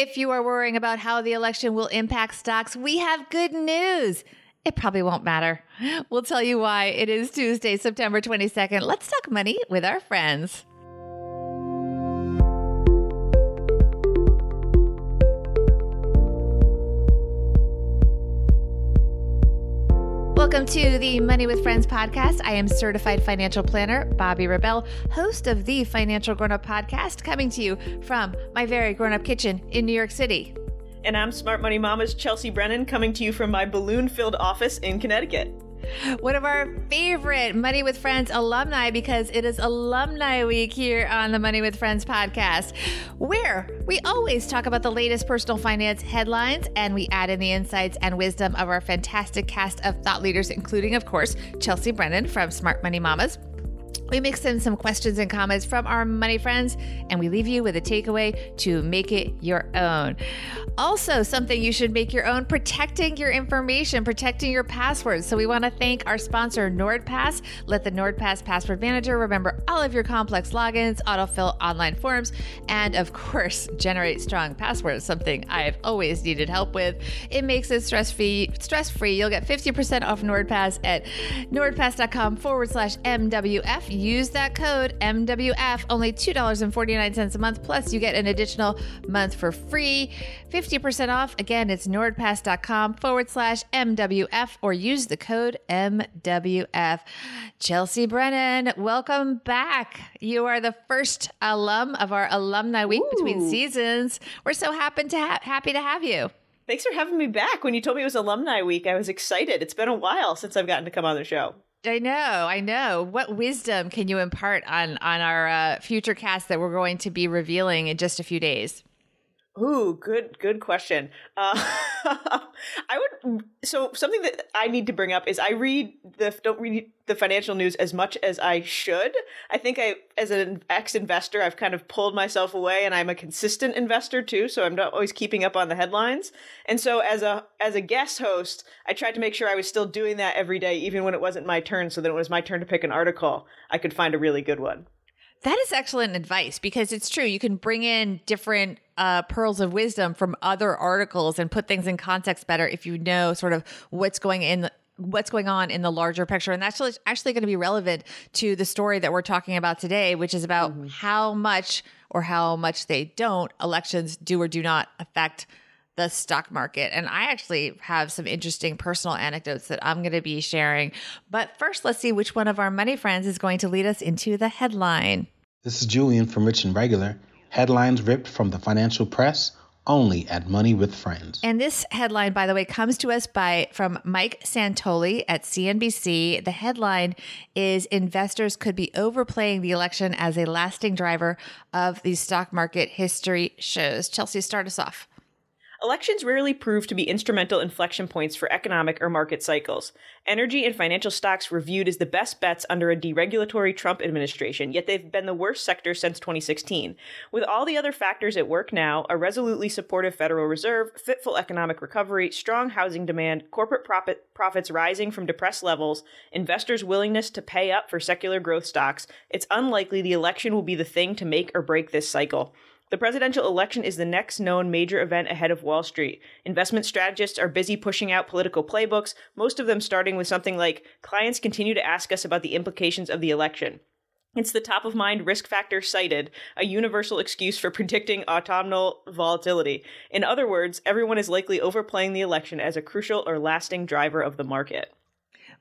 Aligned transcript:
If 0.00 0.16
you 0.16 0.30
are 0.30 0.44
worrying 0.44 0.76
about 0.76 1.00
how 1.00 1.22
the 1.22 1.32
election 1.32 1.74
will 1.74 1.88
impact 1.88 2.36
stocks, 2.36 2.76
we 2.76 2.98
have 2.98 3.28
good 3.30 3.52
news. 3.52 4.22
It 4.64 4.76
probably 4.76 5.02
won't 5.02 5.24
matter. 5.24 5.64
We'll 6.08 6.22
tell 6.22 6.40
you 6.40 6.56
why. 6.60 6.84
It 6.84 7.08
is 7.08 7.32
Tuesday, 7.32 7.76
September 7.76 8.20
22nd. 8.20 8.82
Let's 8.82 9.08
talk 9.08 9.28
money 9.28 9.58
with 9.68 9.84
our 9.84 9.98
friends. 9.98 10.64
Welcome 20.48 20.64
to 20.64 20.98
the 20.98 21.20
Money 21.20 21.46
with 21.46 21.62
Friends 21.62 21.86
podcast. 21.86 22.40
I 22.42 22.52
am 22.52 22.68
certified 22.68 23.22
financial 23.22 23.62
planner 23.62 24.06
Bobbi 24.14 24.48
Rebell, 24.48 24.86
host 25.10 25.46
of 25.46 25.66
the 25.66 25.84
Financial 25.84 26.34
Grown 26.34 26.52
Up 26.52 26.64
podcast, 26.64 27.22
coming 27.22 27.50
to 27.50 27.62
you 27.62 27.76
from 28.00 28.34
my 28.54 28.64
very 28.64 28.94
grown 28.94 29.12
up 29.12 29.24
kitchen 29.24 29.60
in 29.72 29.84
New 29.84 29.92
York 29.92 30.10
City. 30.10 30.54
And 31.04 31.18
I'm 31.18 31.32
Smart 31.32 31.60
Money 31.60 31.76
Mama's 31.76 32.14
Chelsea 32.14 32.48
Brennan, 32.48 32.86
coming 32.86 33.12
to 33.12 33.24
you 33.24 33.32
from 33.34 33.50
my 33.50 33.66
balloon 33.66 34.08
filled 34.08 34.36
office 34.36 34.78
in 34.78 34.98
Connecticut 34.98 35.52
one 36.20 36.36
of 36.36 36.44
our 36.44 36.68
favorite 36.90 37.54
Money 37.54 37.82
with 37.82 37.98
Friends 37.98 38.30
alumni 38.32 38.90
because 38.90 39.30
it 39.30 39.44
is 39.44 39.58
Alumni 39.58 40.44
Week 40.44 40.72
here 40.72 41.08
on 41.10 41.32
the 41.32 41.38
Money 41.38 41.60
with 41.60 41.76
Friends 41.76 42.04
podcast, 42.04 42.74
where 43.18 43.68
we 43.86 43.98
always 44.00 44.46
talk 44.46 44.66
about 44.66 44.82
the 44.82 44.92
latest 44.92 45.26
personal 45.26 45.56
finance 45.56 46.02
headlines 46.02 46.68
and 46.76 46.94
we 46.94 47.08
add 47.10 47.30
in 47.30 47.40
the 47.40 47.52
insights 47.52 47.96
and 48.02 48.16
wisdom 48.16 48.54
of 48.56 48.68
our 48.68 48.80
fantastic 48.80 49.46
cast 49.46 49.84
of 49.84 50.00
thought 50.02 50.22
leaders, 50.22 50.50
including, 50.50 50.94
of 50.94 51.04
course, 51.04 51.36
Chelsea 51.60 51.90
Brennan 51.90 52.26
from 52.26 52.50
Smart 52.50 52.82
Money 52.82 53.00
Mamas. 53.00 53.38
We 54.10 54.20
mix 54.20 54.44
in 54.44 54.60
some 54.60 54.76
questions 54.76 55.18
and 55.18 55.30
comments 55.30 55.64
from 55.64 55.86
our 55.86 56.04
money 56.04 56.38
friends, 56.38 56.76
and 57.10 57.20
we 57.20 57.28
leave 57.28 57.46
you 57.46 57.62
with 57.62 57.76
a 57.76 57.80
takeaway 57.80 58.56
to 58.58 58.82
make 58.82 59.12
it 59.12 59.34
your 59.40 59.66
own. 59.74 60.16
Also, 60.76 61.22
something 61.22 61.60
you 61.60 61.72
should 61.72 61.92
make 61.92 62.12
your 62.12 62.26
own 62.26 62.44
protecting 62.44 63.16
your 63.16 63.30
information, 63.30 64.04
protecting 64.04 64.50
your 64.50 64.64
passwords. 64.64 65.26
So, 65.26 65.36
we 65.36 65.46
want 65.46 65.64
to 65.64 65.70
thank 65.70 66.04
our 66.06 66.18
sponsor, 66.18 66.70
NordPass. 66.70 67.42
Let 67.66 67.84
the 67.84 67.90
NordPass 67.90 68.44
password 68.44 68.80
manager 68.80 69.18
remember 69.18 69.62
all 69.68 69.82
of 69.82 69.92
your 69.92 70.04
complex 70.04 70.50
logins, 70.50 71.02
autofill 71.02 71.56
online 71.60 71.94
forms, 71.94 72.32
and 72.68 72.94
of 72.94 73.12
course, 73.12 73.68
generate 73.76 74.20
strong 74.20 74.54
passwords, 74.54 75.04
something 75.04 75.44
I've 75.48 75.76
always 75.84 76.22
needed 76.22 76.48
help 76.48 76.74
with. 76.74 76.96
It 77.30 77.44
makes 77.44 77.70
it 77.70 77.82
stress 77.82 78.10
free. 78.10 78.50
Stress 78.60 78.90
free. 78.90 79.16
You'll 79.16 79.30
get 79.30 79.46
50% 79.46 80.02
off 80.02 80.22
NordPass 80.22 80.78
at 80.84 81.04
nordpass.com 81.52 82.36
forward 82.36 82.70
slash 82.70 82.96
MWF 82.98 83.97
use 83.98 84.30
that 84.30 84.54
code 84.54 84.94
MWF, 85.00 85.84
only 85.90 86.12
$2.49 86.12 87.34
a 87.34 87.38
month. 87.38 87.62
Plus, 87.62 87.92
you 87.92 88.00
get 88.00 88.14
an 88.14 88.26
additional 88.26 88.78
month 89.06 89.34
for 89.34 89.52
free. 89.52 90.12
50% 90.50 91.08
off. 91.08 91.34
Again, 91.38 91.70
it's 91.70 91.86
nordpass.com 91.86 92.94
forward 92.94 93.28
slash 93.28 93.64
MWF 93.72 94.56
or 94.62 94.72
use 94.72 95.06
the 95.06 95.16
code 95.16 95.58
MWF. 95.68 97.00
Chelsea 97.58 98.06
Brennan, 98.06 98.72
welcome 98.76 99.40
back. 99.44 100.00
You 100.20 100.46
are 100.46 100.60
the 100.60 100.74
first 100.86 101.30
alum 101.42 101.94
of 101.96 102.12
our 102.12 102.28
alumni 102.30 102.84
week 102.84 103.02
Ooh. 103.02 103.10
between 103.16 103.48
seasons. 103.48 104.20
We're 104.44 104.52
so 104.52 104.72
happy 104.72 105.04
to 105.04 105.18
ha- 105.18 105.40
happy 105.42 105.72
to 105.72 105.80
have 105.80 106.04
you. 106.04 106.30
Thanks 106.66 106.84
for 106.84 106.92
having 106.92 107.16
me 107.16 107.26
back. 107.26 107.64
When 107.64 107.72
you 107.72 107.80
told 107.80 107.96
me 107.96 108.02
it 108.02 108.04
was 108.04 108.14
alumni 108.14 108.62
week, 108.62 108.86
I 108.86 108.94
was 108.94 109.08
excited. 109.08 109.62
It's 109.62 109.72
been 109.72 109.88
a 109.88 109.94
while 109.94 110.36
since 110.36 110.54
I've 110.54 110.66
gotten 110.66 110.84
to 110.84 110.90
come 110.90 111.06
on 111.06 111.16
the 111.16 111.24
show. 111.24 111.54
I 111.84 112.00
know, 112.00 112.10
I 112.12 112.60
know. 112.60 113.02
What 113.04 113.36
wisdom 113.36 113.88
can 113.88 114.08
you 114.08 114.18
impart 114.18 114.64
on 114.66 114.98
on 114.98 115.20
our 115.20 115.48
uh, 115.48 115.80
future 115.80 116.14
cast 116.14 116.48
that 116.48 116.58
we're 116.58 116.72
going 116.72 116.98
to 116.98 117.10
be 117.10 117.28
revealing 117.28 117.86
in 117.86 117.96
just 117.96 118.18
a 118.18 118.24
few 118.24 118.40
days? 118.40 118.82
Ooh, 119.60 119.98
good, 120.00 120.38
good 120.38 120.60
question. 120.60 121.10
Uh, 121.36 121.52
I 122.04 122.98
would. 122.98 123.44
So 123.64 123.90
something 123.92 124.22
that 124.22 124.48
I 124.54 124.68
need 124.68 124.86
to 124.86 124.92
bring 124.92 125.12
up 125.12 125.26
is 125.26 125.38
I 125.38 125.50
read 125.50 125.92
the 126.18 126.34
don't 126.42 126.60
read 126.60 126.90
the 127.06 127.14
financial 127.14 127.54
news 127.54 127.74
as 127.76 127.92
much 127.92 128.16
as 128.22 128.38
I 128.38 128.60
should. 128.60 129.16
I 129.50 129.58
think 129.58 129.78
I, 129.78 129.96
as 130.16 130.30
an 130.30 130.62
ex-investor, 130.70 131.42
I've 131.42 131.56
kind 131.56 131.74
of 131.74 131.88
pulled 131.88 132.14
myself 132.14 132.54
away, 132.54 132.84
and 132.84 132.94
I'm 132.94 133.08
a 133.08 133.14
consistent 133.14 133.74
investor 133.74 134.22
too. 134.22 134.48
So 134.48 134.64
I'm 134.64 134.74
not 134.74 134.92
always 134.92 135.12
keeping 135.12 135.44
up 135.44 135.56
on 135.56 135.68
the 135.68 135.74
headlines. 135.74 136.32
And 136.66 136.80
so 136.80 137.00
as 137.00 137.22
a 137.22 137.44
as 137.60 137.74
a 137.74 137.80
guest 137.80 138.18
host, 138.18 138.64
I 138.86 138.92
tried 138.92 139.14
to 139.14 139.20
make 139.20 139.34
sure 139.34 139.48
I 139.48 139.56
was 139.56 139.68
still 139.68 139.86
doing 139.86 140.18
that 140.18 140.36
every 140.36 140.58
day, 140.58 140.78
even 140.78 141.04
when 141.04 141.14
it 141.14 141.20
wasn't 141.20 141.46
my 141.46 141.60
turn. 141.60 141.90
So 141.90 142.00
that 142.00 142.10
it 142.10 142.14
was 142.14 142.30
my 142.30 142.40
turn 142.40 142.60
to 142.60 142.66
pick 142.66 142.84
an 142.84 142.92
article, 142.92 143.46
I 143.70 143.78
could 143.78 143.94
find 143.94 144.14
a 144.14 144.18
really 144.18 144.42
good 144.42 144.60
one. 144.60 144.86
That 145.42 145.58
is 145.64 145.72
excellent 145.72 146.16
advice 146.16 146.58
because 146.58 146.92
it's 146.92 147.08
true. 147.08 147.24
You 147.24 147.38
can 147.38 147.56
bring 147.56 147.84
in 147.84 148.20
different 148.26 148.78
uh, 148.98 149.22
pearls 149.22 149.60
of 149.60 149.72
wisdom 149.72 150.12
from 150.12 150.36
other 150.42 150.76
articles 150.76 151.38
and 151.38 151.50
put 151.50 151.66
things 151.66 151.86
in 151.86 151.96
context 151.96 152.46
better 152.46 152.68
if 152.68 152.84
you 152.84 152.98
know 152.98 153.32
sort 153.32 153.54
of 153.54 153.64
what's 153.90 154.18
going 154.18 154.42
in 154.42 154.68
what's 154.96 155.30
going 155.30 155.48
on 155.48 155.70
in 155.70 155.80
the 155.80 155.92
larger 155.92 156.26
picture 156.26 156.50
and 156.50 156.60
that's 156.60 156.80
actually 157.06 157.32
going 157.32 157.42
to 157.42 157.46
be 157.46 157.56
relevant 157.56 158.02
to 158.32 158.56
the 158.56 158.64
story 158.64 158.98
that 158.98 159.12
we're 159.12 159.22
talking 159.22 159.56
about 159.56 159.78
today 159.78 160.16
which 160.16 160.34
is 160.34 160.42
about 160.42 160.72
mm-hmm. 160.72 160.88
how 160.88 161.32
much 161.32 161.84
or 162.10 162.22
how 162.22 162.56
much 162.56 162.88
they 162.88 163.04
don't 163.04 163.52
elections 163.62 164.16
do 164.16 164.42
or 164.42 164.48
do 164.48 164.60
not 164.60 164.88
affect 164.98 165.46
the 165.98 166.08
stock 166.08 166.50
market. 166.52 166.96
And 166.96 167.08
I 167.08 167.24
actually 167.24 167.76
have 167.80 168.12
some 168.12 168.26
interesting 168.26 168.76
personal 168.76 169.16
anecdotes 169.16 169.66
that 169.66 169.80
I'm 169.82 169.98
going 170.02 170.12
to 170.12 170.22
be 170.22 170.40
sharing. 170.40 170.92
But 171.28 171.58
first, 171.58 171.84
let's 171.84 171.98
see 171.98 172.12
which 172.12 172.36
one 172.36 172.46
of 172.46 172.60
our 172.60 172.70
money 172.70 172.96
friends 172.96 173.26
is 173.26 173.36
going 173.36 173.58
to 173.58 173.68
lead 173.68 173.84
us 173.84 174.00
into 174.00 174.36
the 174.36 174.48
headline. 174.48 175.26
This 175.64 175.82
is 175.82 175.88
Julien 175.88 176.26
from 176.26 176.46
Rich 176.46 176.64
and 176.64 176.74
Regular. 176.74 177.18
Headlines 177.50 178.02
ripped 178.02 178.28
from 178.28 178.50
the 178.50 178.58
financial 178.58 179.06
press 179.06 179.52
only 179.88 180.28
at 180.28 180.48
Money 180.48 180.74
with 180.74 180.94
Friends. 180.94 181.40
And 181.42 181.60
this 181.60 181.84
headline, 181.90 182.34
by 182.34 182.46
the 182.46 182.54
way, 182.54 182.64
comes 182.64 182.98
to 182.98 183.10
us 183.10 183.26
by 183.26 183.68
from 183.72 183.98
Mike 184.04 184.40
Santoli 184.44 185.24
at 185.26 185.44
CNBC. 185.44 186.44
The 186.44 186.50
headline 186.50 187.16
is 187.54 187.86
Investors 187.86 188.54
could 188.54 188.76
be 188.76 188.90
overplaying 188.94 189.62
the 189.62 189.70
election 189.70 190.14
as 190.14 190.36
a 190.36 190.44
lasting 190.44 190.94
driver 190.94 191.38
of 191.72 192.02
the 192.02 192.14
stock 192.14 192.52
market 192.52 192.90
history 192.90 193.54
shows. 193.58 194.08
Chelsea, 194.08 194.42
start 194.42 194.66
us 194.66 194.78
off. 194.78 195.08
Elections 195.80 196.24
rarely 196.24 196.52
prove 196.52 196.88
to 196.88 196.94
be 196.96 197.08
instrumental 197.08 197.60
inflection 197.60 198.08
points 198.08 198.34
for 198.34 198.50
economic 198.52 199.00
or 199.00 199.08
market 199.08 199.44
cycles. 199.44 199.92
Energy 200.26 200.66
and 200.66 200.74
financial 200.74 201.10
stocks 201.10 201.52
were 201.52 201.60
viewed 201.60 201.86
as 201.86 201.98
the 201.98 202.04
best 202.06 202.40
bets 202.40 202.66
under 202.68 202.90
a 202.90 202.96
deregulatory 202.96 203.76
Trump 203.76 204.02
administration, 204.02 204.72
yet 204.72 204.88
they've 204.88 205.12
been 205.12 205.26
the 205.26 205.32
worst 205.32 205.64
sector 205.64 205.94
since 205.94 206.18
2016. 206.18 206.96
With 207.30 207.44
all 207.44 207.64
the 207.64 207.76
other 207.76 207.92
factors 207.92 208.36
at 208.36 208.48
work 208.48 208.72
now, 208.72 209.06
a 209.08 209.16
resolutely 209.16 209.68
supportive 209.68 210.16
Federal 210.16 210.46
Reserve, 210.46 210.90
fitful 210.96 211.36
economic 211.36 211.80
recovery, 211.80 212.32
strong 212.32 212.70
housing 212.70 213.06
demand, 213.06 213.48
corporate 213.52 213.84
profit, 213.84 214.26
profits 214.34 214.72
rising 214.72 215.12
from 215.12 215.26
depressed 215.26 215.62
levels, 215.62 216.02
investors' 216.32 216.82
willingness 216.82 217.30
to 217.30 217.40
pay 217.40 217.70
up 217.70 217.88
for 217.88 218.00
secular 218.00 218.40
growth 218.40 218.66
stocks, 218.66 219.06
it's 219.30 219.46
unlikely 219.48 220.02
the 220.02 220.12
election 220.12 220.52
will 220.52 220.62
be 220.62 220.74
the 220.74 220.82
thing 220.82 221.14
to 221.14 221.24
make 221.24 221.52
or 221.54 221.62
break 221.62 221.92
this 221.92 222.08
cycle. 222.08 222.52
The 222.90 222.98
presidential 222.98 223.46
election 223.46 223.84
is 223.84 223.96
the 223.96 224.06
next 224.06 224.40
known 224.40 224.70
major 224.70 225.02
event 225.02 225.28
ahead 225.28 225.50
of 225.50 225.62
Wall 225.62 225.82
Street. 225.82 226.22
Investment 226.46 226.86
strategists 226.86 227.38
are 227.38 227.48
busy 227.48 227.76
pushing 227.76 228.10
out 228.10 228.28
political 228.28 228.64
playbooks, 228.64 229.14
most 229.36 229.60
of 229.60 229.66
them 229.66 229.80
starting 229.80 230.16
with 230.16 230.26
something 230.26 230.56
like 230.56 230.84
Clients 231.02 231.38
continue 231.38 231.74
to 231.74 231.86
ask 231.86 232.12
us 232.12 232.24
about 232.24 232.42
the 232.42 232.54
implications 232.54 233.10
of 233.10 233.20
the 233.20 233.30
election. 233.30 233.80
It's 234.34 234.52
the 234.52 234.60
top 234.60 234.86
of 234.86 234.94
mind 234.94 235.26
risk 235.26 235.46
factor 235.46 235.82
cited, 235.82 236.30
a 236.56 236.64
universal 236.64 237.18
excuse 237.18 237.58
for 237.58 237.70
predicting 237.72 238.24
autumnal 238.26 239.02
volatility. 239.06 239.84
In 240.10 240.24
other 240.24 240.48
words, 240.48 240.80
everyone 240.86 241.18
is 241.18 241.28
likely 241.28 241.60
overplaying 241.60 242.14
the 242.14 242.20
election 242.22 242.58
as 242.58 242.76
a 242.76 242.82
crucial 242.82 243.22
or 243.26 243.38
lasting 243.38 243.84
driver 243.84 244.22
of 244.22 244.38
the 244.38 244.44
market. 244.44 244.94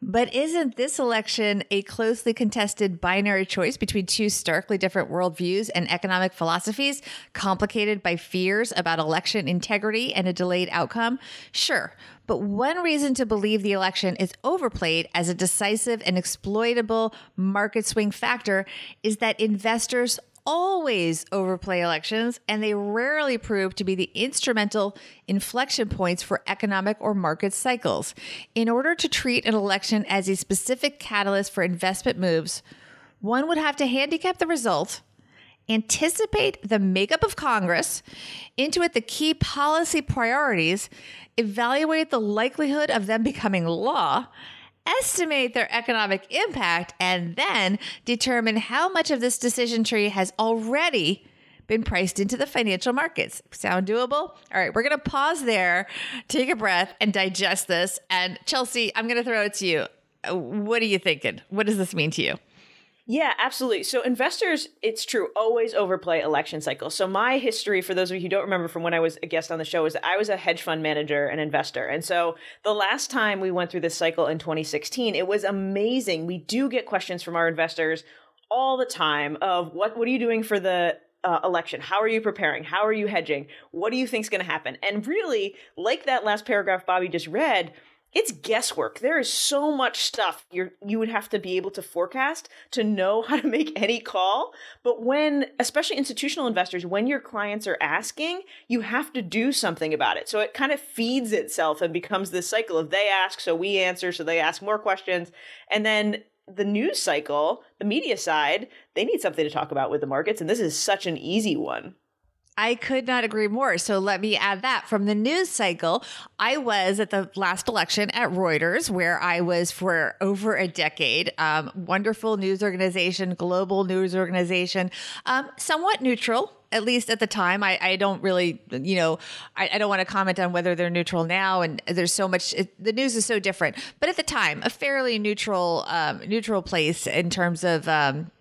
But 0.01 0.33
isn't 0.33 0.75
this 0.75 0.99
election 0.99 1.63
a 1.71 1.81
closely 1.81 2.33
contested 2.33 3.01
binary 3.01 3.45
choice 3.45 3.77
between 3.77 4.05
two 4.05 4.29
starkly 4.29 4.77
different 4.77 5.09
worldviews 5.09 5.69
and 5.73 5.89
economic 5.91 6.33
philosophies, 6.33 7.01
complicated 7.33 8.03
by 8.03 8.15
fears 8.15 8.71
about 8.77 8.99
election 8.99 9.47
integrity 9.47 10.13
and 10.13 10.27
a 10.27 10.33
delayed 10.33 10.69
outcome? 10.71 11.17
Sure. 11.51 11.93
But 12.27 12.41
one 12.41 12.83
reason 12.83 13.13
to 13.15 13.25
believe 13.25 13.63
the 13.63 13.71
election 13.71 14.15
is 14.17 14.33
overplayed 14.43 15.07
as 15.15 15.29
a 15.29 15.33
decisive 15.33 16.03
and 16.05 16.17
exploitable 16.17 17.15
market 17.35 17.85
swing 17.85 18.11
factor 18.11 18.65
is 19.01 19.17
that 19.17 19.39
investors 19.39 20.19
always 20.47 21.25
overplay 21.33 21.81
elections, 21.81 22.39
and 22.47 22.63
they 22.63 22.73
rarely 22.73 23.37
prove 23.37 23.75
to 23.75 23.83
be 23.83 23.95
the 23.95 24.09
instrumental 24.15 24.95
inflection 25.27 25.89
points 25.89 26.23
for 26.23 26.41
economic 26.47 26.95
or 27.01 27.13
market 27.13 27.53
cycles. 27.53 28.15
In 28.55 28.69
order 28.69 28.95
to 28.95 29.09
treat 29.09 29.45
an 29.45 29.53
election 29.53 30.05
as 30.05 30.29
a 30.29 30.37
specific 30.37 30.99
catalyst 30.99 31.51
for 31.51 31.63
investment 31.63 32.17
moves, 32.17 32.63
one 33.19 33.47
would 33.49 33.57
have 33.57 33.75
to 33.75 33.87
handicap 33.87 34.37
the 34.37 34.47
result, 34.47 35.01
anticipate 35.67 36.57
the 36.67 36.79
makeup 36.79 37.23
of 37.23 37.35
Congress, 37.35 38.01
intuit 38.57 38.93
the 38.93 39.01
key 39.01 39.33
policy 39.33 40.01
priorities, 40.01 40.89
evaluate 41.35 42.09
the 42.09 42.21
likelihood 42.21 42.89
of 42.89 43.05
them 43.05 43.21
becoming 43.21 43.65
law, 43.65 44.27
estimate 44.99 45.53
their 45.53 45.71
economic 45.71 46.31
impact, 46.33 46.93
and 46.99 47.35
then 47.35 47.79
determine 48.05 48.57
how 48.57 48.89
much 48.89 49.11
of 49.11 49.21
this 49.21 49.37
decision 49.37 49.83
tree 49.83 50.09
has 50.09 50.33
already 50.39 51.25
been 51.67 51.83
priced 51.83 52.19
into 52.19 52.37
the 52.37 52.45
financial 52.45 52.93
markets. 52.93 53.41
Sound 53.51 53.87
doable? 53.87 54.11
All 54.11 54.37
right, 54.53 54.73
we're 54.73 54.83
going 54.83 54.97
to 54.97 55.09
pause 55.09 55.43
there, 55.43 55.87
take 56.27 56.49
a 56.49 56.55
breath, 56.55 56.93
and 57.01 57.11
digest 57.11 57.67
this. 57.67 57.99
And 58.09 58.39
Chelsea, 58.45 58.91
I'm 58.95 59.07
going 59.07 59.17
to 59.17 59.23
throw 59.23 59.43
it 59.43 59.53
to 59.55 59.67
you. 59.67 59.85
Uh, 60.27 60.35
what 60.35 60.81
are 60.81 60.85
you 60.85 60.99
thinking? 60.99 61.41
What 61.49 61.67
does 61.67 61.77
this 61.77 61.93
mean 61.93 62.11
to 62.11 62.21
you? 62.21 62.35
Yeah, 63.09 63.31
absolutely. 63.39 63.83
So 63.83 64.01
investors, 64.01 64.67
it's 64.81 65.05
true, 65.05 65.29
always 65.33 65.73
overplay 65.73 66.19
election 66.19 66.59
cycles. 66.59 66.93
So 66.93 67.07
my 67.07 67.37
history, 67.37 67.81
for 67.81 67.93
those 67.93 68.11
of 68.11 68.15
you 68.15 68.21
who 68.21 68.27
don't 68.27 68.43
remember 68.43 68.67
from 68.67 68.83
when 68.83 68.93
I 68.93 68.99
was 68.99 69.17
a 69.23 69.27
guest 69.27 69.49
on 69.49 69.59
the 69.59 69.65
show, 69.65 69.85
is 69.85 69.93
that 69.93 70.05
I 70.05 70.17
was 70.17 70.27
a 70.27 70.35
hedge 70.35 70.61
fund 70.61 70.83
manager 70.83 71.25
and 71.25 71.39
investor. 71.39 71.87
And 71.87 72.03
so 72.03 72.35
the 72.65 72.73
last 72.73 73.09
time 73.09 73.39
we 73.39 73.49
went 73.49 73.71
through 73.71 73.79
this 73.79 73.95
cycle 73.95 74.27
in 74.27 74.39
2016, 74.39 75.15
it 75.15 75.25
was 75.25 75.45
amazing. 75.45 76.27
We 76.27 76.37
do 76.37 76.67
get 76.67 76.85
questions 76.85 77.23
from 77.23 77.37
our 77.37 77.47
investors 77.47 78.03
all 78.51 78.75
the 78.75 78.85
time 78.85 79.37
of 79.41 79.73
what 79.73 79.97
what 79.97 80.05
are 80.05 80.11
you 80.11 80.19
doing 80.19 80.43
for 80.43 80.59
the 80.59 80.97
uh, 81.23 81.39
election? 81.43 81.81
How 81.81 82.01
are 82.01 82.07
you 82.07 82.21
preparing? 82.21 82.63
How 82.63 82.85
are 82.85 82.93
you 82.93 83.07
hedging? 83.07 83.47
What 83.71 83.91
do 83.91 83.97
you 83.97 84.07
think 84.07 84.23
is 84.25 84.29
going 84.29 84.43
to 84.43 84.49
happen? 84.49 84.77
And 84.83 85.05
really, 85.07 85.55
like 85.75 86.05
that 86.05 86.23
last 86.23 86.45
paragraph 86.45 86.85
Bobbi 86.85 87.11
just 87.11 87.27
read, 87.27 87.73
it's 88.17 88.31
guesswork. 88.31 88.97
There 88.97 89.19
is 89.19 89.31
so 89.31 89.71
much 89.71 90.01
stuff 90.01 90.47
you 90.51 90.71
you 90.83 90.97
would 90.97 91.09
have 91.09 91.29
to 91.29 91.37
be 91.37 91.55
able 91.55 91.69
to 91.69 91.83
forecast 91.83 92.49
to 92.71 92.83
know 92.83 93.21
how 93.27 93.39
to 93.39 93.47
make 93.47 93.71
any 93.75 93.99
call. 93.99 94.53
But 94.81 95.03
when, 95.03 95.45
especially 95.59 95.97
institutional 95.97 96.47
investors, 96.47 96.83
when 96.83 97.05
your 97.05 97.19
clients 97.19 97.67
are 97.67 97.77
asking, 97.79 98.41
you 98.67 98.81
have 98.81 99.13
to 99.13 99.21
do 99.21 99.51
something 99.51 99.93
about 99.93 100.17
it. 100.17 100.27
So 100.27 100.39
it 100.39 100.55
kind 100.55 100.71
of 100.71 100.79
feeds 100.79 101.31
itself 101.31 101.79
and 101.79 101.93
becomes 101.93 102.31
this 102.31 102.49
cycle 102.49 102.79
of 102.79 102.89
they 102.89 103.07
ask, 103.07 103.39
so 103.39 103.55
we 103.55 103.77
answer, 103.77 104.11
so 104.11 104.23
they 104.23 104.39
ask 104.39 104.63
more 104.63 104.79
questions, 104.79 105.31
and 105.69 105.85
then 105.85 106.23
the 106.47 106.65
news 106.65 106.99
cycle, 106.99 107.61
the 107.77 107.85
media 107.85 108.17
side, 108.17 108.67
they 108.95 109.05
need 109.05 109.21
something 109.21 109.43
to 109.43 109.51
talk 109.51 109.71
about 109.71 109.91
with 109.91 110.01
the 110.01 110.07
markets, 110.07 110.41
and 110.41 110.49
this 110.49 110.59
is 110.59 110.77
such 110.77 111.05
an 111.05 111.17
easy 111.17 111.55
one. 111.55 111.93
I 112.57 112.73
could 112.73 113.05
not 113.05 113.23
agree 113.23 113.47
more. 113.47 113.77
So 113.77 113.99
let 113.99 114.19
me 114.19 114.35
add 114.35 114.63
that 114.63 114.87
from 114.87 115.05
the 115.05 115.13
news 115.13 115.47
cycle. 115.47 116.03
I 116.39 116.57
was 116.57 116.99
at 116.99 117.11
the 117.11 117.29
last 117.35 117.67
election 117.67 118.09
at 118.11 118.31
Reuters, 118.31 118.89
where 118.89 119.21
I 119.21 119.41
was 119.41 119.69
for 119.69 120.15
over 120.21 120.55
a 120.55 120.67
decade. 120.67 121.31
Um, 121.37 121.71
wonderful 121.75 122.35
news 122.37 122.63
organization, 122.63 123.35
global 123.35 123.83
news 123.83 124.15
organization, 124.15 124.89
um, 125.27 125.49
somewhat 125.57 126.01
neutral. 126.01 126.51
At 126.71 126.83
least 126.83 127.09
at 127.09 127.21
the 127.21 127.27
time, 127.27 127.63
I, 127.63 127.77
I 127.79 127.95
don't 127.95 128.21
really, 128.21 128.61
you 128.71 128.97
know, 128.97 129.19
I, 129.55 129.69
I, 129.73 129.77
don't 129.77 129.87
want 129.87 130.01
to 130.01 130.05
comment 130.05 130.37
on 130.37 130.51
whether 130.51 130.75
they're 130.75 130.89
neutral 130.89 131.23
now. 131.23 131.61
And 131.61 131.81
there's 131.87 132.11
so 132.11 132.27
much, 132.27 132.53
it, 132.55 132.83
the 132.83 132.91
news 132.91 133.15
is 133.15 133.25
so 133.25 133.39
different. 133.39 133.77
But 134.01 134.09
at 134.09 134.17
the 134.17 134.23
time, 134.23 134.61
a 134.65 134.69
fairly 134.69 135.17
neutral, 135.17 135.85
um, 135.87 136.19
neutral 136.27 136.61
place 136.61 137.07
in 137.07 137.29
terms 137.29 137.63
of, 137.63 137.87
um, 137.87 138.31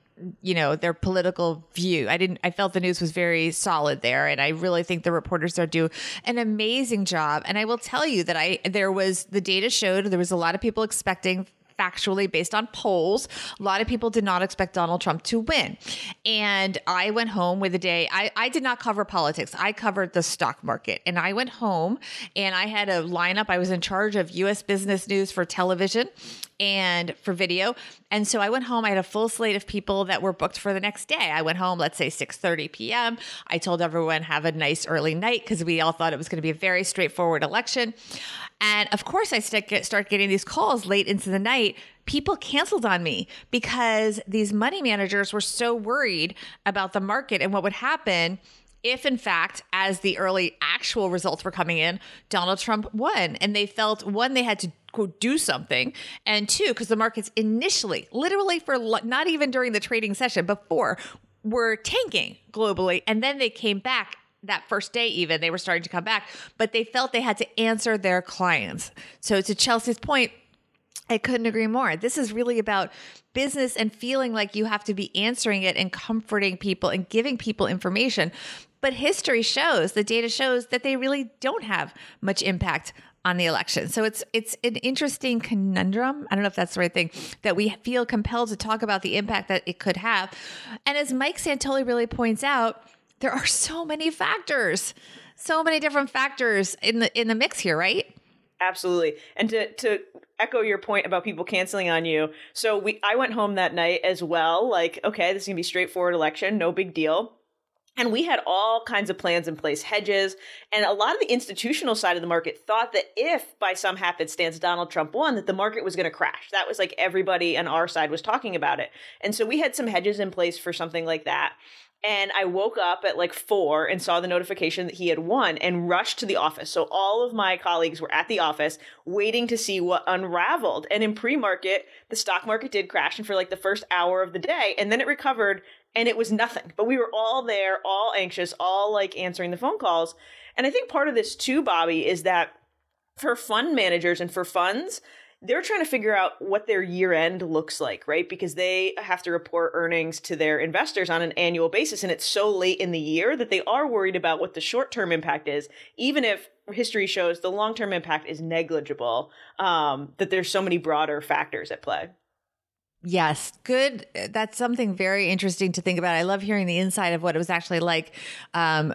you 0.42 0.54
know 0.54 0.76
their 0.76 0.94
political 0.94 1.66
view. 1.74 2.08
I 2.08 2.16
didn't 2.16 2.38
i 2.42 2.50
felt 2.50 2.72
the 2.72 2.80
news 2.80 3.00
was 3.00 3.12
very 3.12 3.50
solid 3.50 4.00
there 4.00 4.26
and 4.26 4.40
i 4.40 4.48
really 4.48 4.82
think 4.82 5.02
the 5.02 5.12
reporters 5.12 5.58
are 5.58 5.66
do 5.66 5.88
an 6.24 6.38
amazing 6.38 7.04
job. 7.04 7.42
And 7.46 7.58
i 7.58 7.64
will 7.64 7.78
tell 7.78 8.06
you 8.06 8.24
that 8.24 8.36
i 8.36 8.58
there 8.64 8.90
was 8.90 9.24
the 9.24 9.40
data 9.40 9.70
showed 9.70 10.06
there 10.06 10.18
was 10.18 10.30
a 10.30 10.36
lot 10.36 10.54
of 10.54 10.60
people 10.60 10.82
expecting 10.82 11.46
factually 11.78 12.30
based 12.30 12.54
on 12.54 12.66
polls. 12.68 13.28
A 13.58 13.62
lot 13.62 13.80
of 13.80 13.86
people 13.86 14.10
did 14.10 14.24
not 14.24 14.42
expect 14.42 14.74
Donald 14.74 15.00
Trump 15.00 15.22
to 15.24 15.40
win. 15.40 15.76
And 16.24 16.78
I 16.86 17.10
went 17.10 17.30
home 17.30 17.60
with 17.60 17.74
a 17.74 17.78
day, 17.78 18.08
I, 18.10 18.30
I 18.36 18.48
did 18.48 18.62
not 18.62 18.78
cover 18.78 19.04
politics. 19.04 19.54
I 19.58 19.72
covered 19.72 20.12
the 20.12 20.22
stock 20.22 20.62
market. 20.62 21.02
And 21.06 21.18
I 21.18 21.32
went 21.32 21.50
home 21.50 21.98
and 22.34 22.54
I 22.54 22.66
had 22.66 22.88
a 22.88 23.02
lineup. 23.02 23.46
I 23.48 23.58
was 23.58 23.70
in 23.70 23.80
charge 23.80 24.16
of 24.16 24.30
US 24.30 24.62
business 24.62 25.08
news 25.08 25.30
for 25.30 25.44
television 25.44 26.08
and 26.58 27.14
for 27.16 27.32
video. 27.32 27.74
And 28.10 28.26
so 28.26 28.40
I 28.40 28.48
went 28.48 28.64
home. 28.64 28.84
I 28.84 28.90
had 28.90 28.98
a 28.98 29.02
full 29.02 29.28
slate 29.28 29.56
of 29.56 29.66
people 29.66 30.04
that 30.06 30.22
were 30.22 30.32
booked 30.32 30.58
for 30.58 30.72
the 30.72 30.80
next 30.80 31.06
day. 31.08 31.30
I 31.30 31.42
went 31.42 31.58
home, 31.58 31.78
let's 31.78 31.98
say 31.98 32.08
6:30 32.08 32.72
p.m. 32.72 33.18
I 33.48 33.58
told 33.58 33.82
everyone 33.82 34.22
have 34.22 34.44
a 34.44 34.52
nice 34.52 34.86
early 34.86 35.14
night 35.14 35.42
because 35.42 35.64
we 35.64 35.80
all 35.80 35.92
thought 35.92 36.12
it 36.12 36.16
was 36.16 36.28
going 36.28 36.38
to 36.38 36.42
be 36.42 36.50
a 36.50 36.54
very 36.54 36.84
straightforward 36.84 37.42
election. 37.42 37.94
And 38.60 38.88
of 38.92 39.04
course, 39.04 39.32
I 39.32 39.38
start 39.40 40.08
getting 40.08 40.28
these 40.28 40.44
calls 40.44 40.86
late 40.86 41.06
into 41.06 41.30
the 41.30 41.38
night. 41.38 41.76
People 42.06 42.36
canceled 42.36 42.86
on 42.86 43.02
me 43.02 43.28
because 43.50 44.20
these 44.26 44.52
money 44.52 44.80
managers 44.80 45.32
were 45.32 45.40
so 45.40 45.74
worried 45.74 46.34
about 46.64 46.92
the 46.92 47.00
market 47.00 47.42
and 47.42 47.52
what 47.52 47.62
would 47.62 47.74
happen 47.74 48.38
if 48.82 49.04
in 49.04 49.18
fact 49.18 49.62
as 49.72 50.00
the 50.00 50.16
early 50.16 50.56
actual 50.60 51.10
results 51.10 51.44
were 51.44 51.50
coming 51.50 51.78
in 51.78 51.98
donald 52.28 52.58
trump 52.58 52.92
won. 52.94 53.34
And 53.36 53.54
they 53.54 53.66
felt 53.66 54.06
one 54.06 54.34
they 54.34 54.44
had 54.44 54.60
to 54.60 54.70
do 55.18 55.36
something. 55.36 55.92
And 56.24 56.48
two 56.48 56.68
because 56.68 56.88
the 56.88 56.96
markets 56.96 57.30
initially 57.36 58.08
literally 58.12 58.60
for 58.60 58.78
not 58.78 59.26
even 59.26 59.50
during 59.50 59.72
the 59.72 59.80
trading 59.80 60.14
session 60.14 60.46
before 60.46 60.98
were 61.42 61.76
tanking 61.76 62.36
globally. 62.52 63.02
And 63.06 63.22
then 63.22 63.38
they 63.38 63.50
came 63.50 63.78
back 63.78 64.16
that 64.42 64.62
first 64.68 64.92
day 64.92 65.08
even 65.08 65.40
they 65.40 65.50
were 65.50 65.58
starting 65.58 65.82
to 65.82 65.88
come 65.88 66.04
back 66.04 66.28
but 66.58 66.72
they 66.72 66.84
felt 66.84 67.12
they 67.12 67.20
had 67.20 67.38
to 67.38 67.60
answer 67.60 67.98
their 67.98 68.22
clients 68.22 68.90
so 69.20 69.40
to 69.40 69.54
chelsea's 69.54 69.98
point 69.98 70.30
I 71.08 71.18
couldn't 71.18 71.46
agree 71.46 71.66
more. 71.68 71.96
This 71.96 72.18
is 72.18 72.32
really 72.32 72.58
about 72.58 72.90
business 73.32 73.76
and 73.76 73.92
feeling 73.92 74.32
like 74.32 74.56
you 74.56 74.64
have 74.64 74.82
to 74.84 74.94
be 74.94 75.14
answering 75.14 75.62
it 75.62 75.76
and 75.76 75.92
comforting 75.92 76.56
people 76.56 76.88
and 76.88 77.08
giving 77.08 77.38
people 77.38 77.66
information. 77.66 78.32
But 78.80 78.94
history 78.94 79.42
shows, 79.42 79.92
the 79.92 80.04
data 80.04 80.28
shows 80.28 80.66
that 80.68 80.82
they 80.82 80.96
really 80.96 81.30
don't 81.40 81.64
have 81.64 81.94
much 82.20 82.42
impact 82.42 82.92
on 83.24 83.36
the 83.36 83.46
election. 83.46 83.88
So 83.88 84.04
it's 84.04 84.22
it's 84.32 84.56
an 84.62 84.76
interesting 84.76 85.40
conundrum. 85.40 86.28
I 86.30 86.36
don't 86.36 86.42
know 86.42 86.48
if 86.48 86.54
that's 86.54 86.74
the 86.74 86.80
right 86.80 86.94
thing 86.94 87.10
that 87.42 87.56
we 87.56 87.70
feel 87.82 88.06
compelled 88.06 88.50
to 88.50 88.56
talk 88.56 88.82
about 88.82 89.02
the 89.02 89.16
impact 89.16 89.48
that 89.48 89.64
it 89.66 89.80
could 89.80 89.96
have. 89.96 90.32
And 90.86 90.96
as 90.96 91.12
Mike 91.12 91.38
Santoli 91.38 91.84
really 91.84 92.06
points 92.06 92.44
out, 92.44 92.84
there 93.20 93.32
are 93.32 93.46
so 93.46 93.84
many 93.84 94.10
factors, 94.10 94.94
so 95.36 95.62
many 95.62 95.80
different 95.80 96.10
factors 96.10 96.76
in 96.82 96.98
the 96.98 97.18
in 97.18 97.28
the 97.28 97.34
mix 97.34 97.58
here, 97.58 97.76
right? 97.76 98.06
Absolutely. 98.60 99.14
And 99.36 99.48
to 99.50 99.72
to 99.72 100.00
echo 100.38 100.60
your 100.60 100.78
point 100.78 101.06
about 101.06 101.24
people 101.24 101.44
canceling 101.44 101.88
on 101.88 102.04
you. 102.04 102.28
So 102.52 102.78
we 102.78 103.00
I 103.02 103.16
went 103.16 103.32
home 103.32 103.54
that 103.54 103.74
night 103.74 104.00
as 104.04 104.22
well, 104.22 104.68
like, 104.68 105.00
okay, 105.04 105.32
this 105.32 105.42
is 105.42 105.48
gonna 105.48 105.56
be 105.56 105.62
straightforward 105.62 106.14
election, 106.14 106.58
no 106.58 106.72
big 106.72 106.94
deal. 106.94 107.32
And 107.98 108.12
we 108.12 108.24
had 108.24 108.40
all 108.46 108.82
kinds 108.84 109.08
of 109.08 109.16
plans 109.16 109.48
in 109.48 109.56
place, 109.56 109.80
hedges, 109.80 110.36
and 110.70 110.84
a 110.84 110.92
lot 110.92 111.14
of 111.14 111.20
the 111.20 111.32
institutional 111.32 111.94
side 111.94 112.16
of 112.16 112.20
the 112.20 112.28
market 112.28 112.58
thought 112.66 112.92
that 112.92 113.06
if 113.16 113.58
by 113.58 113.72
some 113.72 113.96
happenstance 113.96 114.58
Donald 114.58 114.90
Trump 114.90 115.14
won, 115.14 115.34
that 115.36 115.46
the 115.46 115.54
market 115.54 115.82
was 115.82 115.96
going 115.96 116.04
to 116.04 116.10
crash. 116.10 116.50
That 116.52 116.68
was 116.68 116.78
like 116.78 116.94
everybody 116.98 117.56
on 117.56 117.66
our 117.66 117.88
side 117.88 118.10
was 118.10 118.20
talking 118.20 118.54
about 118.54 118.80
it. 118.80 118.90
And 119.22 119.34
so 119.34 119.46
we 119.46 119.60
had 119.60 119.74
some 119.74 119.86
hedges 119.86 120.20
in 120.20 120.30
place 120.30 120.58
for 120.58 120.74
something 120.74 121.06
like 121.06 121.24
that. 121.24 121.54
And 122.04 122.30
I 122.36 122.44
woke 122.44 122.78
up 122.78 123.04
at 123.04 123.16
like 123.16 123.32
four 123.32 123.86
and 123.86 124.00
saw 124.00 124.20
the 124.20 124.28
notification 124.28 124.86
that 124.86 124.96
he 124.96 125.08
had 125.08 125.18
won 125.18 125.58
and 125.58 125.88
rushed 125.88 126.18
to 126.20 126.26
the 126.26 126.36
office. 126.36 126.70
So 126.70 126.86
all 126.90 127.26
of 127.26 127.34
my 127.34 127.56
colleagues 127.56 128.00
were 128.00 128.12
at 128.12 128.28
the 128.28 128.38
office 128.38 128.78
waiting 129.04 129.48
to 129.48 129.58
see 129.58 129.80
what 129.80 130.04
unraveled. 130.06 130.86
And 130.90 131.02
in 131.02 131.14
pre 131.14 131.36
market, 131.36 131.86
the 132.08 132.16
stock 132.16 132.46
market 132.46 132.70
did 132.70 132.88
crash 132.88 133.18
and 133.18 133.26
for 133.26 133.34
like 133.34 133.50
the 133.50 133.56
first 133.56 133.84
hour 133.90 134.22
of 134.22 134.32
the 134.32 134.38
day. 134.38 134.74
And 134.78 134.92
then 134.92 135.00
it 135.00 135.06
recovered 135.06 135.62
and 135.96 136.08
it 136.08 136.16
was 136.16 136.30
nothing. 136.30 136.72
But 136.76 136.86
we 136.86 136.98
were 136.98 137.10
all 137.12 137.42
there, 137.42 137.78
all 137.84 138.12
anxious, 138.16 138.54
all 138.60 138.92
like 138.92 139.18
answering 139.18 139.50
the 139.50 139.56
phone 139.56 139.78
calls. 139.78 140.14
And 140.56 140.66
I 140.66 140.70
think 140.70 140.88
part 140.88 141.08
of 141.08 141.14
this 141.14 141.34
too, 141.34 141.62
Bobbi, 141.62 142.04
is 142.04 142.22
that 142.22 142.52
for 143.16 143.34
fund 143.34 143.74
managers 143.74 144.20
and 144.20 144.30
for 144.30 144.44
funds, 144.44 145.00
they're 145.42 145.62
trying 145.62 145.80
to 145.80 145.90
figure 145.90 146.16
out 146.16 146.32
what 146.40 146.66
their 146.66 146.82
year 146.82 147.12
end 147.12 147.42
looks 147.42 147.80
like, 147.80 148.08
right? 148.08 148.28
Because 148.28 148.54
they 148.54 148.94
have 148.96 149.22
to 149.24 149.30
report 149.30 149.72
earnings 149.74 150.18
to 150.20 150.36
their 150.36 150.58
investors 150.58 151.10
on 151.10 151.22
an 151.22 151.32
annual 151.32 151.68
basis. 151.68 152.02
And 152.02 152.10
it's 152.10 152.24
so 152.24 152.50
late 152.50 152.78
in 152.78 152.90
the 152.90 152.98
year 152.98 153.36
that 153.36 153.50
they 153.50 153.62
are 153.64 153.86
worried 153.86 154.16
about 154.16 154.40
what 154.40 154.54
the 154.54 154.60
short 154.60 154.90
term 154.90 155.12
impact 155.12 155.46
is, 155.46 155.68
even 155.96 156.24
if 156.24 156.48
history 156.72 157.06
shows 157.06 157.40
the 157.40 157.50
long 157.50 157.74
term 157.74 157.92
impact 157.92 158.26
is 158.28 158.40
negligible, 158.40 159.30
um, 159.58 160.12
that 160.16 160.30
there's 160.30 160.50
so 160.50 160.62
many 160.62 160.78
broader 160.78 161.20
factors 161.20 161.70
at 161.70 161.82
play. 161.82 162.08
Yes, 163.02 163.52
good. 163.62 164.06
That's 164.30 164.56
something 164.56 164.96
very 164.96 165.28
interesting 165.30 165.70
to 165.72 165.82
think 165.82 165.98
about. 165.98 166.16
I 166.16 166.22
love 166.22 166.42
hearing 166.42 166.66
the 166.66 166.78
inside 166.78 167.10
of 167.10 167.22
what 167.22 167.36
it 167.36 167.38
was 167.38 167.50
actually 167.50 167.80
like 167.80 168.12
um, 168.52 168.94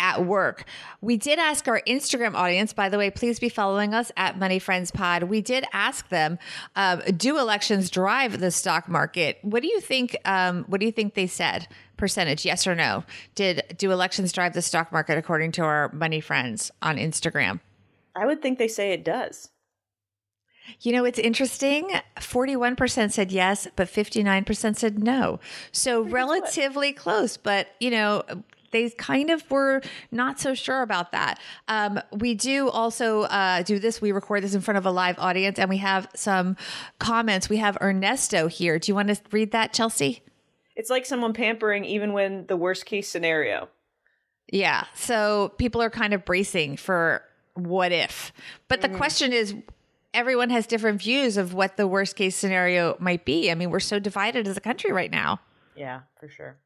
at 0.00 0.24
work. 0.24 0.64
We 1.00 1.16
did 1.16 1.38
ask 1.38 1.68
our 1.68 1.80
Instagram 1.86 2.34
audience, 2.34 2.72
by 2.72 2.88
the 2.88 2.98
way, 2.98 3.10
please 3.10 3.38
be 3.38 3.48
following 3.48 3.94
us 3.94 4.10
at 4.16 4.38
Money 4.38 4.58
Friends 4.58 4.90
Pod. 4.90 5.24
We 5.24 5.40
did 5.40 5.64
ask 5.72 6.08
them, 6.08 6.38
um, 6.74 7.02
do 7.16 7.38
elections 7.38 7.90
drive 7.90 8.40
the 8.40 8.50
stock 8.50 8.88
market? 8.88 9.38
What 9.42 9.62
do 9.62 9.68
you 9.68 9.80
think? 9.80 10.16
Um, 10.24 10.64
what 10.64 10.80
do 10.80 10.86
you 10.86 10.92
think 10.92 11.14
they 11.14 11.28
said? 11.28 11.68
Percentage, 11.96 12.44
yes 12.44 12.66
or 12.66 12.74
no? 12.74 13.04
Did 13.34 13.62
do 13.76 13.92
elections 13.92 14.32
drive 14.32 14.54
the 14.54 14.62
stock 14.62 14.90
market 14.90 15.18
according 15.18 15.52
to 15.52 15.62
our 15.62 15.92
Money 15.92 16.20
Friends 16.20 16.70
on 16.80 16.96
Instagram? 16.96 17.60
I 18.16 18.26
would 18.26 18.42
think 18.42 18.58
they 18.58 18.68
say 18.68 18.92
it 18.92 19.04
does. 19.04 19.50
You 20.80 20.92
know, 20.92 21.04
it's 21.04 21.18
interesting. 21.18 21.90
41% 22.16 23.12
said 23.12 23.32
yes, 23.32 23.66
but 23.76 23.88
59% 23.88 24.76
said 24.76 25.02
no. 25.02 25.40
So 25.72 26.02
relatively 26.02 26.92
close, 26.92 27.36
but 27.36 27.68
you 27.80 27.90
know, 27.90 28.22
they 28.70 28.90
kind 28.90 29.30
of 29.30 29.48
were 29.50 29.82
not 30.10 30.38
so 30.38 30.54
sure 30.54 30.82
about 30.82 31.12
that. 31.12 31.38
Um, 31.68 32.00
we 32.12 32.34
do 32.34 32.68
also 32.68 33.22
uh, 33.22 33.62
do 33.62 33.78
this. 33.78 34.00
We 34.00 34.12
record 34.12 34.42
this 34.42 34.54
in 34.54 34.60
front 34.60 34.78
of 34.78 34.86
a 34.86 34.90
live 34.90 35.18
audience, 35.18 35.58
and 35.58 35.68
we 35.68 35.78
have 35.78 36.08
some 36.14 36.56
comments. 36.98 37.48
We 37.48 37.58
have 37.58 37.76
Ernesto 37.80 38.48
here. 38.48 38.78
Do 38.78 38.90
you 38.90 38.94
want 38.94 39.08
to 39.08 39.20
read 39.30 39.52
that, 39.52 39.72
Chelsea? 39.72 40.22
It's 40.76 40.90
like 40.90 41.04
someone 41.04 41.32
pampering 41.32 41.84
even 41.84 42.12
when 42.12 42.46
the 42.46 42.56
worst 42.56 42.86
case 42.86 43.08
scenario. 43.08 43.68
Yeah. 44.52 44.84
So 44.94 45.52
people 45.58 45.82
are 45.82 45.90
kind 45.90 46.14
of 46.14 46.24
bracing 46.24 46.76
for 46.76 47.22
what 47.54 47.92
if. 47.92 48.32
But 48.68 48.80
the 48.80 48.88
mm. 48.88 48.96
question 48.96 49.32
is 49.32 49.54
everyone 50.14 50.50
has 50.50 50.66
different 50.66 51.00
views 51.00 51.36
of 51.36 51.54
what 51.54 51.76
the 51.76 51.86
worst 51.86 52.16
case 52.16 52.36
scenario 52.36 52.96
might 52.98 53.24
be. 53.24 53.50
I 53.50 53.54
mean, 53.54 53.70
we're 53.70 53.80
so 53.80 53.98
divided 53.98 54.48
as 54.48 54.56
a 54.56 54.60
country 54.60 54.92
right 54.92 55.10
now. 55.10 55.40
Yeah, 55.76 56.00
for 56.18 56.28
sure. 56.28 56.56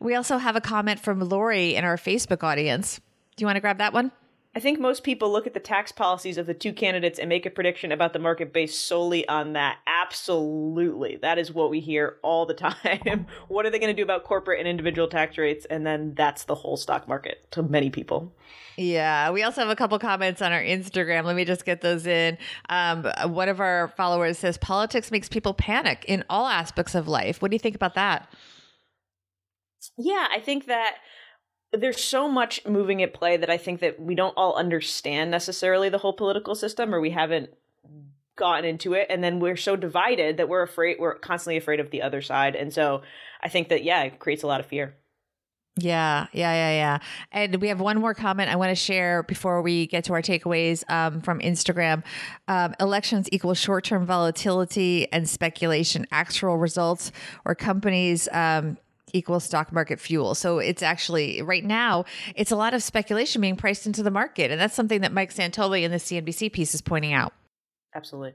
We 0.00 0.14
also 0.14 0.38
have 0.38 0.56
a 0.56 0.60
comment 0.60 1.00
from 1.00 1.20
Lori 1.20 1.74
in 1.74 1.84
our 1.84 1.96
Facebook 1.96 2.42
audience. 2.42 3.00
Do 3.36 3.42
you 3.42 3.46
want 3.46 3.56
to 3.56 3.60
grab 3.60 3.78
that 3.78 3.92
one? 3.92 4.12
I 4.56 4.58
think 4.58 4.80
most 4.80 5.04
people 5.04 5.30
look 5.30 5.46
at 5.46 5.52
the 5.52 5.60
tax 5.60 5.92
policies 5.92 6.38
of 6.38 6.46
the 6.46 6.54
two 6.54 6.72
candidates 6.72 7.18
and 7.18 7.28
make 7.28 7.44
a 7.44 7.50
prediction 7.50 7.92
about 7.92 8.14
the 8.14 8.18
market 8.18 8.54
based 8.54 8.86
solely 8.86 9.28
on 9.28 9.52
that. 9.52 9.80
Absolutely. 9.86 11.16
That 11.20 11.38
is 11.38 11.52
what 11.52 11.68
we 11.68 11.78
hear 11.80 12.16
all 12.22 12.46
the 12.46 12.54
time. 13.04 13.26
what 13.48 13.66
are 13.66 13.70
they 13.70 13.78
going 13.78 13.94
to 13.94 13.96
do 13.96 14.02
about 14.02 14.24
corporate 14.24 14.58
and 14.58 14.66
individual 14.66 15.08
tax 15.08 15.36
rates? 15.36 15.66
And 15.66 15.86
then 15.86 16.14
that's 16.14 16.44
the 16.44 16.54
whole 16.54 16.78
stock 16.78 17.06
market 17.06 17.46
to 17.50 17.62
many 17.62 17.90
people. 17.90 18.32
Yeah, 18.78 19.30
we 19.30 19.42
also 19.42 19.60
have 19.60 19.68
a 19.68 19.76
couple 19.76 19.98
comments 19.98 20.40
on 20.40 20.52
our 20.52 20.62
Instagram. 20.62 21.24
Let 21.24 21.36
me 21.36 21.44
just 21.44 21.66
get 21.66 21.82
those 21.82 22.06
in. 22.06 22.38
Um, 22.70 23.06
one 23.26 23.50
of 23.50 23.60
our 23.60 23.88
followers 23.88 24.38
says 24.38 24.56
politics 24.56 25.10
makes 25.10 25.28
people 25.28 25.52
panic 25.52 26.02
in 26.08 26.24
all 26.30 26.46
aspects 26.46 26.94
of 26.94 27.08
life. 27.08 27.42
What 27.42 27.50
do 27.50 27.56
you 27.56 27.60
think 27.60 27.74
about 27.74 27.92
that? 27.96 28.26
Yeah, 29.98 30.26
I 30.30 30.40
think 30.40 30.66
that 30.66 30.96
there's 31.72 32.02
so 32.02 32.28
much 32.28 32.64
moving 32.66 33.02
at 33.02 33.14
play 33.14 33.36
that 33.36 33.50
I 33.50 33.56
think 33.56 33.80
that 33.80 34.00
we 34.00 34.14
don't 34.14 34.34
all 34.36 34.54
understand 34.56 35.30
necessarily 35.30 35.88
the 35.88 35.98
whole 35.98 36.12
political 36.12 36.54
system 36.54 36.94
or 36.94 37.00
we 37.00 37.10
haven't 37.10 37.50
gotten 38.36 38.64
into 38.66 38.92
it 38.92 39.06
and 39.08 39.24
then 39.24 39.40
we're 39.40 39.56
so 39.56 39.76
divided 39.76 40.36
that 40.36 40.48
we're 40.48 40.62
afraid 40.62 40.98
we're 41.00 41.18
constantly 41.18 41.56
afraid 41.56 41.80
of 41.80 41.90
the 41.90 42.02
other 42.02 42.20
side 42.20 42.54
and 42.54 42.70
so 42.70 43.00
I 43.42 43.48
think 43.48 43.70
that 43.70 43.82
yeah 43.82 44.02
it 44.02 44.18
creates 44.18 44.42
a 44.42 44.46
lot 44.46 44.60
of 44.60 44.66
fear. 44.66 44.94
Yeah, 45.78 46.28
yeah, 46.32 46.52
yeah, 46.54 46.70
yeah. 46.70 46.98
And 47.32 47.60
we 47.60 47.68
have 47.68 47.80
one 47.80 48.00
more 48.00 48.14
comment 48.14 48.50
I 48.50 48.56
want 48.56 48.70
to 48.70 48.74
share 48.74 49.22
before 49.22 49.60
we 49.60 49.86
get 49.86 50.04
to 50.04 50.14
our 50.14 50.22
takeaways 50.22 50.90
um, 50.90 51.20
from 51.20 51.38
Instagram. 51.40 52.02
Um, 52.48 52.74
elections 52.80 53.28
equal 53.30 53.52
short 53.52 53.84
term 53.84 54.06
volatility 54.06 55.06
and 55.12 55.28
speculation. 55.28 56.06
Actual 56.10 56.56
results 56.56 57.12
or 57.44 57.54
companies 57.54 58.26
um, 58.32 58.78
equals 59.12 59.44
stock 59.44 59.72
market 59.72 60.00
fuel. 60.00 60.34
So 60.34 60.58
it's 60.58 60.82
actually 60.82 61.42
right 61.42 61.64
now 61.64 62.04
it's 62.34 62.50
a 62.50 62.56
lot 62.56 62.74
of 62.74 62.82
speculation 62.82 63.40
being 63.40 63.56
priced 63.56 63.86
into 63.86 64.02
the 64.02 64.10
market, 64.10 64.50
and 64.50 64.60
that's 64.60 64.74
something 64.74 65.00
that 65.02 65.12
Mike 65.12 65.34
Santoli 65.34 65.82
in 65.82 65.90
the 65.90 65.98
CNBC 65.98 66.52
piece 66.52 66.74
is 66.74 66.82
pointing 66.82 67.12
out. 67.12 67.32
Absolutely. 67.94 68.34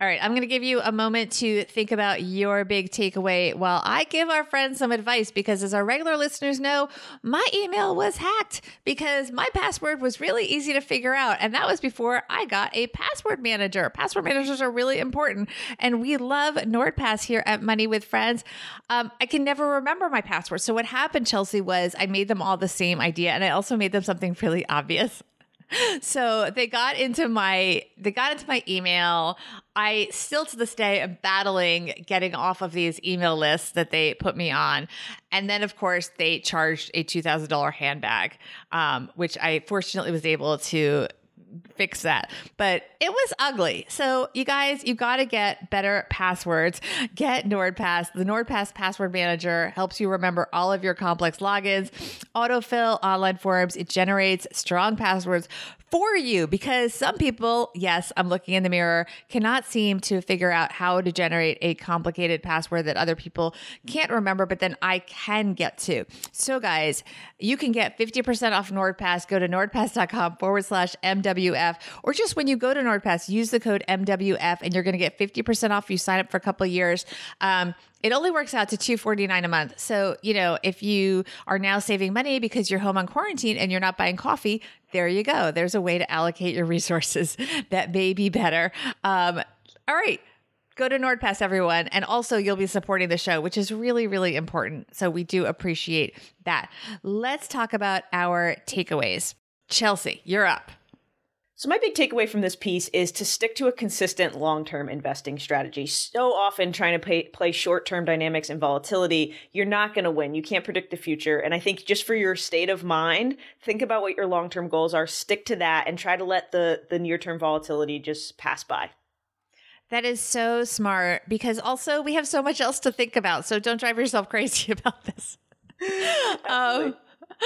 All 0.00 0.08
right, 0.08 0.18
I'm 0.20 0.32
going 0.32 0.40
to 0.40 0.48
give 0.48 0.64
you 0.64 0.80
a 0.80 0.90
moment 0.90 1.30
to 1.34 1.62
think 1.66 1.92
about 1.92 2.20
your 2.20 2.64
big 2.64 2.90
takeaway 2.90 3.54
while 3.54 3.80
I 3.84 4.02
give 4.02 4.28
our 4.28 4.42
friends 4.42 4.78
some 4.78 4.90
advice 4.90 5.30
because, 5.30 5.62
as 5.62 5.72
our 5.72 5.84
regular 5.84 6.16
listeners 6.16 6.58
know, 6.58 6.88
my 7.22 7.46
email 7.54 7.94
was 7.94 8.16
hacked 8.16 8.62
because 8.84 9.30
my 9.30 9.48
password 9.54 10.02
was 10.02 10.20
really 10.20 10.46
easy 10.46 10.72
to 10.72 10.80
figure 10.80 11.14
out. 11.14 11.36
And 11.38 11.54
that 11.54 11.68
was 11.68 11.78
before 11.78 12.24
I 12.28 12.44
got 12.44 12.74
a 12.74 12.88
password 12.88 13.40
manager. 13.40 13.88
Password 13.88 14.24
managers 14.24 14.60
are 14.60 14.70
really 14.70 14.98
important. 14.98 15.48
And 15.78 16.00
we 16.00 16.16
love 16.16 16.56
NordPass 16.56 17.22
here 17.22 17.44
at 17.46 17.62
Money 17.62 17.86
with 17.86 18.04
Friends. 18.04 18.42
Um, 18.90 19.12
I 19.20 19.26
can 19.26 19.44
never 19.44 19.74
remember 19.74 20.08
my 20.08 20.22
password. 20.22 20.60
So, 20.60 20.74
what 20.74 20.86
happened, 20.86 21.28
Chelsea, 21.28 21.60
was 21.60 21.94
I 21.96 22.06
made 22.06 22.26
them 22.26 22.42
all 22.42 22.56
the 22.56 22.66
same 22.66 23.00
idea 23.00 23.30
and 23.30 23.44
I 23.44 23.50
also 23.50 23.76
made 23.76 23.92
them 23.92 24.02
something 24.02 24.36
really 24.42 24.68
obvious 24.68 25.22
so 26.00 26.50
they 26.50 26.66
got 26.66 26.96
into 26.96 27.28
my 27.28 27.82
they 27.98 28.10
got 28.10 28.32
into 28.32 28.46
my 28.46 28.62
email. 28.68 29.38
I 29.76 30.08
still 30.10 30.44
to 30.46 30.56
this 30.56 30.74
day 30.74 31.00
am 31.00 31.18
battling 31.22 32.04
getting 32.06 32.34
off 32.34 32.62
of 32.62 32.72
these 32.72 33.00
email 33.04 33.36
lists 33.36 33.72
that 33.72 33.90
they 33.90 34.14
put 34.14 34.36
me 34.36 34.50
on. 34.50 34.88
And 35.32 35.50
then 35.50 35.62
of 35.62 35.76
course 35.76 36.10
they 36.16 36.38
charged 36.38 36.90
a 36.94 37.04
$2000 37.04 37.72
handbag 37.72 38.38
um, 38.72 39.10
which 39.14 39.36
i 39.38 39.60
fortunately 39.66 40.12
was 40.12 40.24
able 40.26 40.58
to 40.58 41.08
fix 41.74 42.02
that. 42.02 42.30
But 42.56 42.82
it 43.00 43.10
was 43.10 43.32
ugly. 43.38 43.86
So 43.88 44.28
you 44.34 44.44
guys, 44.44 44.84
you 44.84 44.94
got 44.94 45.16
to 45.16 45.24
get 45.24 45.70
better 45.70 46.06
passwords. 46.10 46.80
Get 47.14 47.48
NordPass. 47.48 48.12
The 48.14 48.24
NordPass 48.24 48.74
password 48.74 49.12
manager 49.12 49.70
helps 49.70 50.00
you 50.00 50.08
remember 50.08 50.48
all 50.52 50.72
of 50.72 50.84
your 50.84 50.94
complex 50.94 51.38
logins, 51.38 51.90
autofill 52.34 52.98
online 53.02 53.36
forms. 53.36 53.76
It 53.76 53.88
generates 53.88 54.46
strong 54.52 54.96
passwords 54.96 55.48
for 55.94 56.16
you 56.16 56.48
because 56.48 56.92
some 56.92 57.16
people, 57.16 57.70
yes, 57.72 58.10
I'm 58.16 58.28
looking 58.28 58.54
in 58.54 58.64
the 58.64 58.68
mirror, 58.68 59.06
cannot 59.28 59.64
seem 59.64 60.00
to 60.00 60.20
figure 60.20 60.50
out 60.50 60.72
how 60.72 61.00
to 61.00 61.12
generate 61.12 61.56
a 61.62 61.76
complicated 61.76 62.42
password 62.42 62.86
that 62.86 62.96
other 62.96 63.14
people 63.14 63.54
can't 63.86 64.10
remember, 64.10 64.44
but 64.44 64.58
then 64.58 64.76
I 64.82 64.98
can 64.98 65.54
get 65.54 65.78
to. 65.78 66.04
So, 66.32 66.58
guys, 66.58 67.04
you 67.38 67.56
can 67.56 67.70
get 67.70 67.96
50% 67.96 68.50
off 68.50 68.72
NordPass. 68.72 69.28
Go 69.28 69.38
to 69.38 69.48
nordpass.com 69.48 70.38
forward 70.38 70.64
slash 70.64 70.96
MWF, 71.04 71.76
or 72.02 72.12
just 72.12 72.34
when 72.34 72.48
you 72.48 72.56
go 72.56 72.74
to 72.74 72.80
NordPass, 72.80 73.28
use 73.28 73.52
the 73.52 73.60
code 73.60 73.84
MWF 73.88 74.58
and 74.62 74.74
you're 74.74 74.82
going 74.82 74.94
to 74.94 74.98
get 74.98 75.16
50% 75.16 75.70
off 75.70 75.84
if 75.84 75.90
you 75.90 75.98
sign 75.98 76.18
up 76.18 76.28
for 76.28 76.38
a 76.38 76.40
couple 76.40 76.66
years. 76.66 77.06
Um, 77.40 77.72
it 78.04 78.12
only 78.12 78.30
works 78.30 78.52
out 78.52 78.68
to 78.68 78.76
249 78.76 79.46
a 79.46 79.48
month. 79.48 79.80
So, 79.80 80.18
you 80.20 80.34
know, 80.34 80.58
if 80.62 80.82
you 80.82 81.24
are 81.46 81.58
now 81.58 81.78
saving 81.78 82.12
money 82.12 82.38
because 82.38 82.70
you're 82.70 82.80
home 82.80 82.98
on 82.98 83.06
quarantine 83.06 83.56
and 83.56 83.72
you're 83.72 83.80
not 83.80 83.96
buying 83.96 84.18
coffee, 84.18 84.60
there 84.92 85.08
you 85.08 85.22
go. 85.22 85.50
There's 85.50 85.74
a 85.74 85.80
way 85.80 85.96
to 85.96 86.12
allocate 86.12 86.54
your 86.54 86.66
resources 86.66 87.38
that 87.70 87.94
may 87.94 88.12
be 88.12 88.28
better. 88.28 88.72
Um, 89.04 89.40
all 89.88 89.94
right. 89.94 90.20
Go 90.76 90.86
to 90.86 90.98
NordPass, 90.98 91.40
everyone. 91.40 91.88
And 91.88 92.04
also, 92.04 92.36
you'll 92.36 92.56
be 92.56 92.66
supporting 92.66 93.08
the 93.08 93.16
show, 93.16 93.40
which 93.40 93.56
is 93.56 93.72
really, 93.72 94.06
really 94.06 94.36
important. 94.36 94.94
So, 94.94 95.08
we 95.08 95.24
do 95.24 95.46
appreciate 95.46 96.14
that. 96.44 96.70
Let's 97.02 97.48
talk 97.48 97.72
about 97.72 98.02
our 98.12 98.56
takeaways. 98.66 99.34
Chelsea, 99.68 100.20
you're 100.24 100.44
up. 100.44 100.72
So, 101.56 101.68
my 101.68 101.78
big 101.78 101.94
takeaway 101.94 102.28
from 102.28 102.40
this 102.40 102.56
piece 102.56 102.88
is 102.88 103.12
to 103.12 103.24
stick 103.24 103.54
to 103.56 103.68
a 103.68 103.72
consistent 103.72 104.36
long 104.36 104.64
term 104.64 104.88
investing 104.88 105.38
strategy. 105.38 105.86
So 105.86 106.32
often, 106.32 106.72
trying 106.72 106.98
to 106.98 107.04
pay, 107.04 107.24
play 107.24 107.52
short 107.52 107.86
term 107.86 108.04
dynamics 108.04 108.50
and 108.50 108.60
volatility, 108.60 109.34
you're 109.52 109.64
not 109.64 109.94
going 109.94 110.04
to 110.04 110.10
win. 110.10 110.34
You 110.34 110.42
can't 110.42 110.64
predict 110.64 110.90
the 110.90 110.96
future. 110.96 111.38
And 111.38 111.54
I 111.54 111.60
think 111.60 111.84
just 111.84 112.04
for 112.04 112.14
your 112.16 112.34
state 112.34 112.70
of 112.70 112.82
mind, 112.82 113.36
think 113.62 113.82
about 113.82 114.02
what 114.02 114.16
your 114.16 114.26
long 114.26 114.50
term 114.50 114.68
goals 114.68 114.94
are, 114.94 115.06
stick 115.06 115.46
to 115.46 115.56
that, 115.56 115.84
and 115.86 115.96
try 115.96 116.16
to 116.16 116.24
let 116.24 116.50
the, 116.50 116.82
the 116.90 116.98
near 116.98 117.18
term 117.18 117.38
volatility 117.38 118.00
just 118.00 118.36
pass 118.36 118.64
by. 118.64 118.90
That 119.90 120.04
is 120.04 120.20
so 120.20 120.64
smart 120.64 121.22
because 121.28 121.60
also 121.60 122.02
we 122.02 122.14
have 122.14 122.26
so 122.26 122.42
much 122.42 122.60
else 122.60 122.80
to 122.80 122.90
think 122.90 123.14
about. 123.14 123.44
So, 123.44 123.60
don't 123.60 123.78
drive 123.78 123.96
yourself 123.96 124.28
crazy 124.28 124.72
about 124.72 125.04
this. 125.04 125.38
um, 126.48 126.96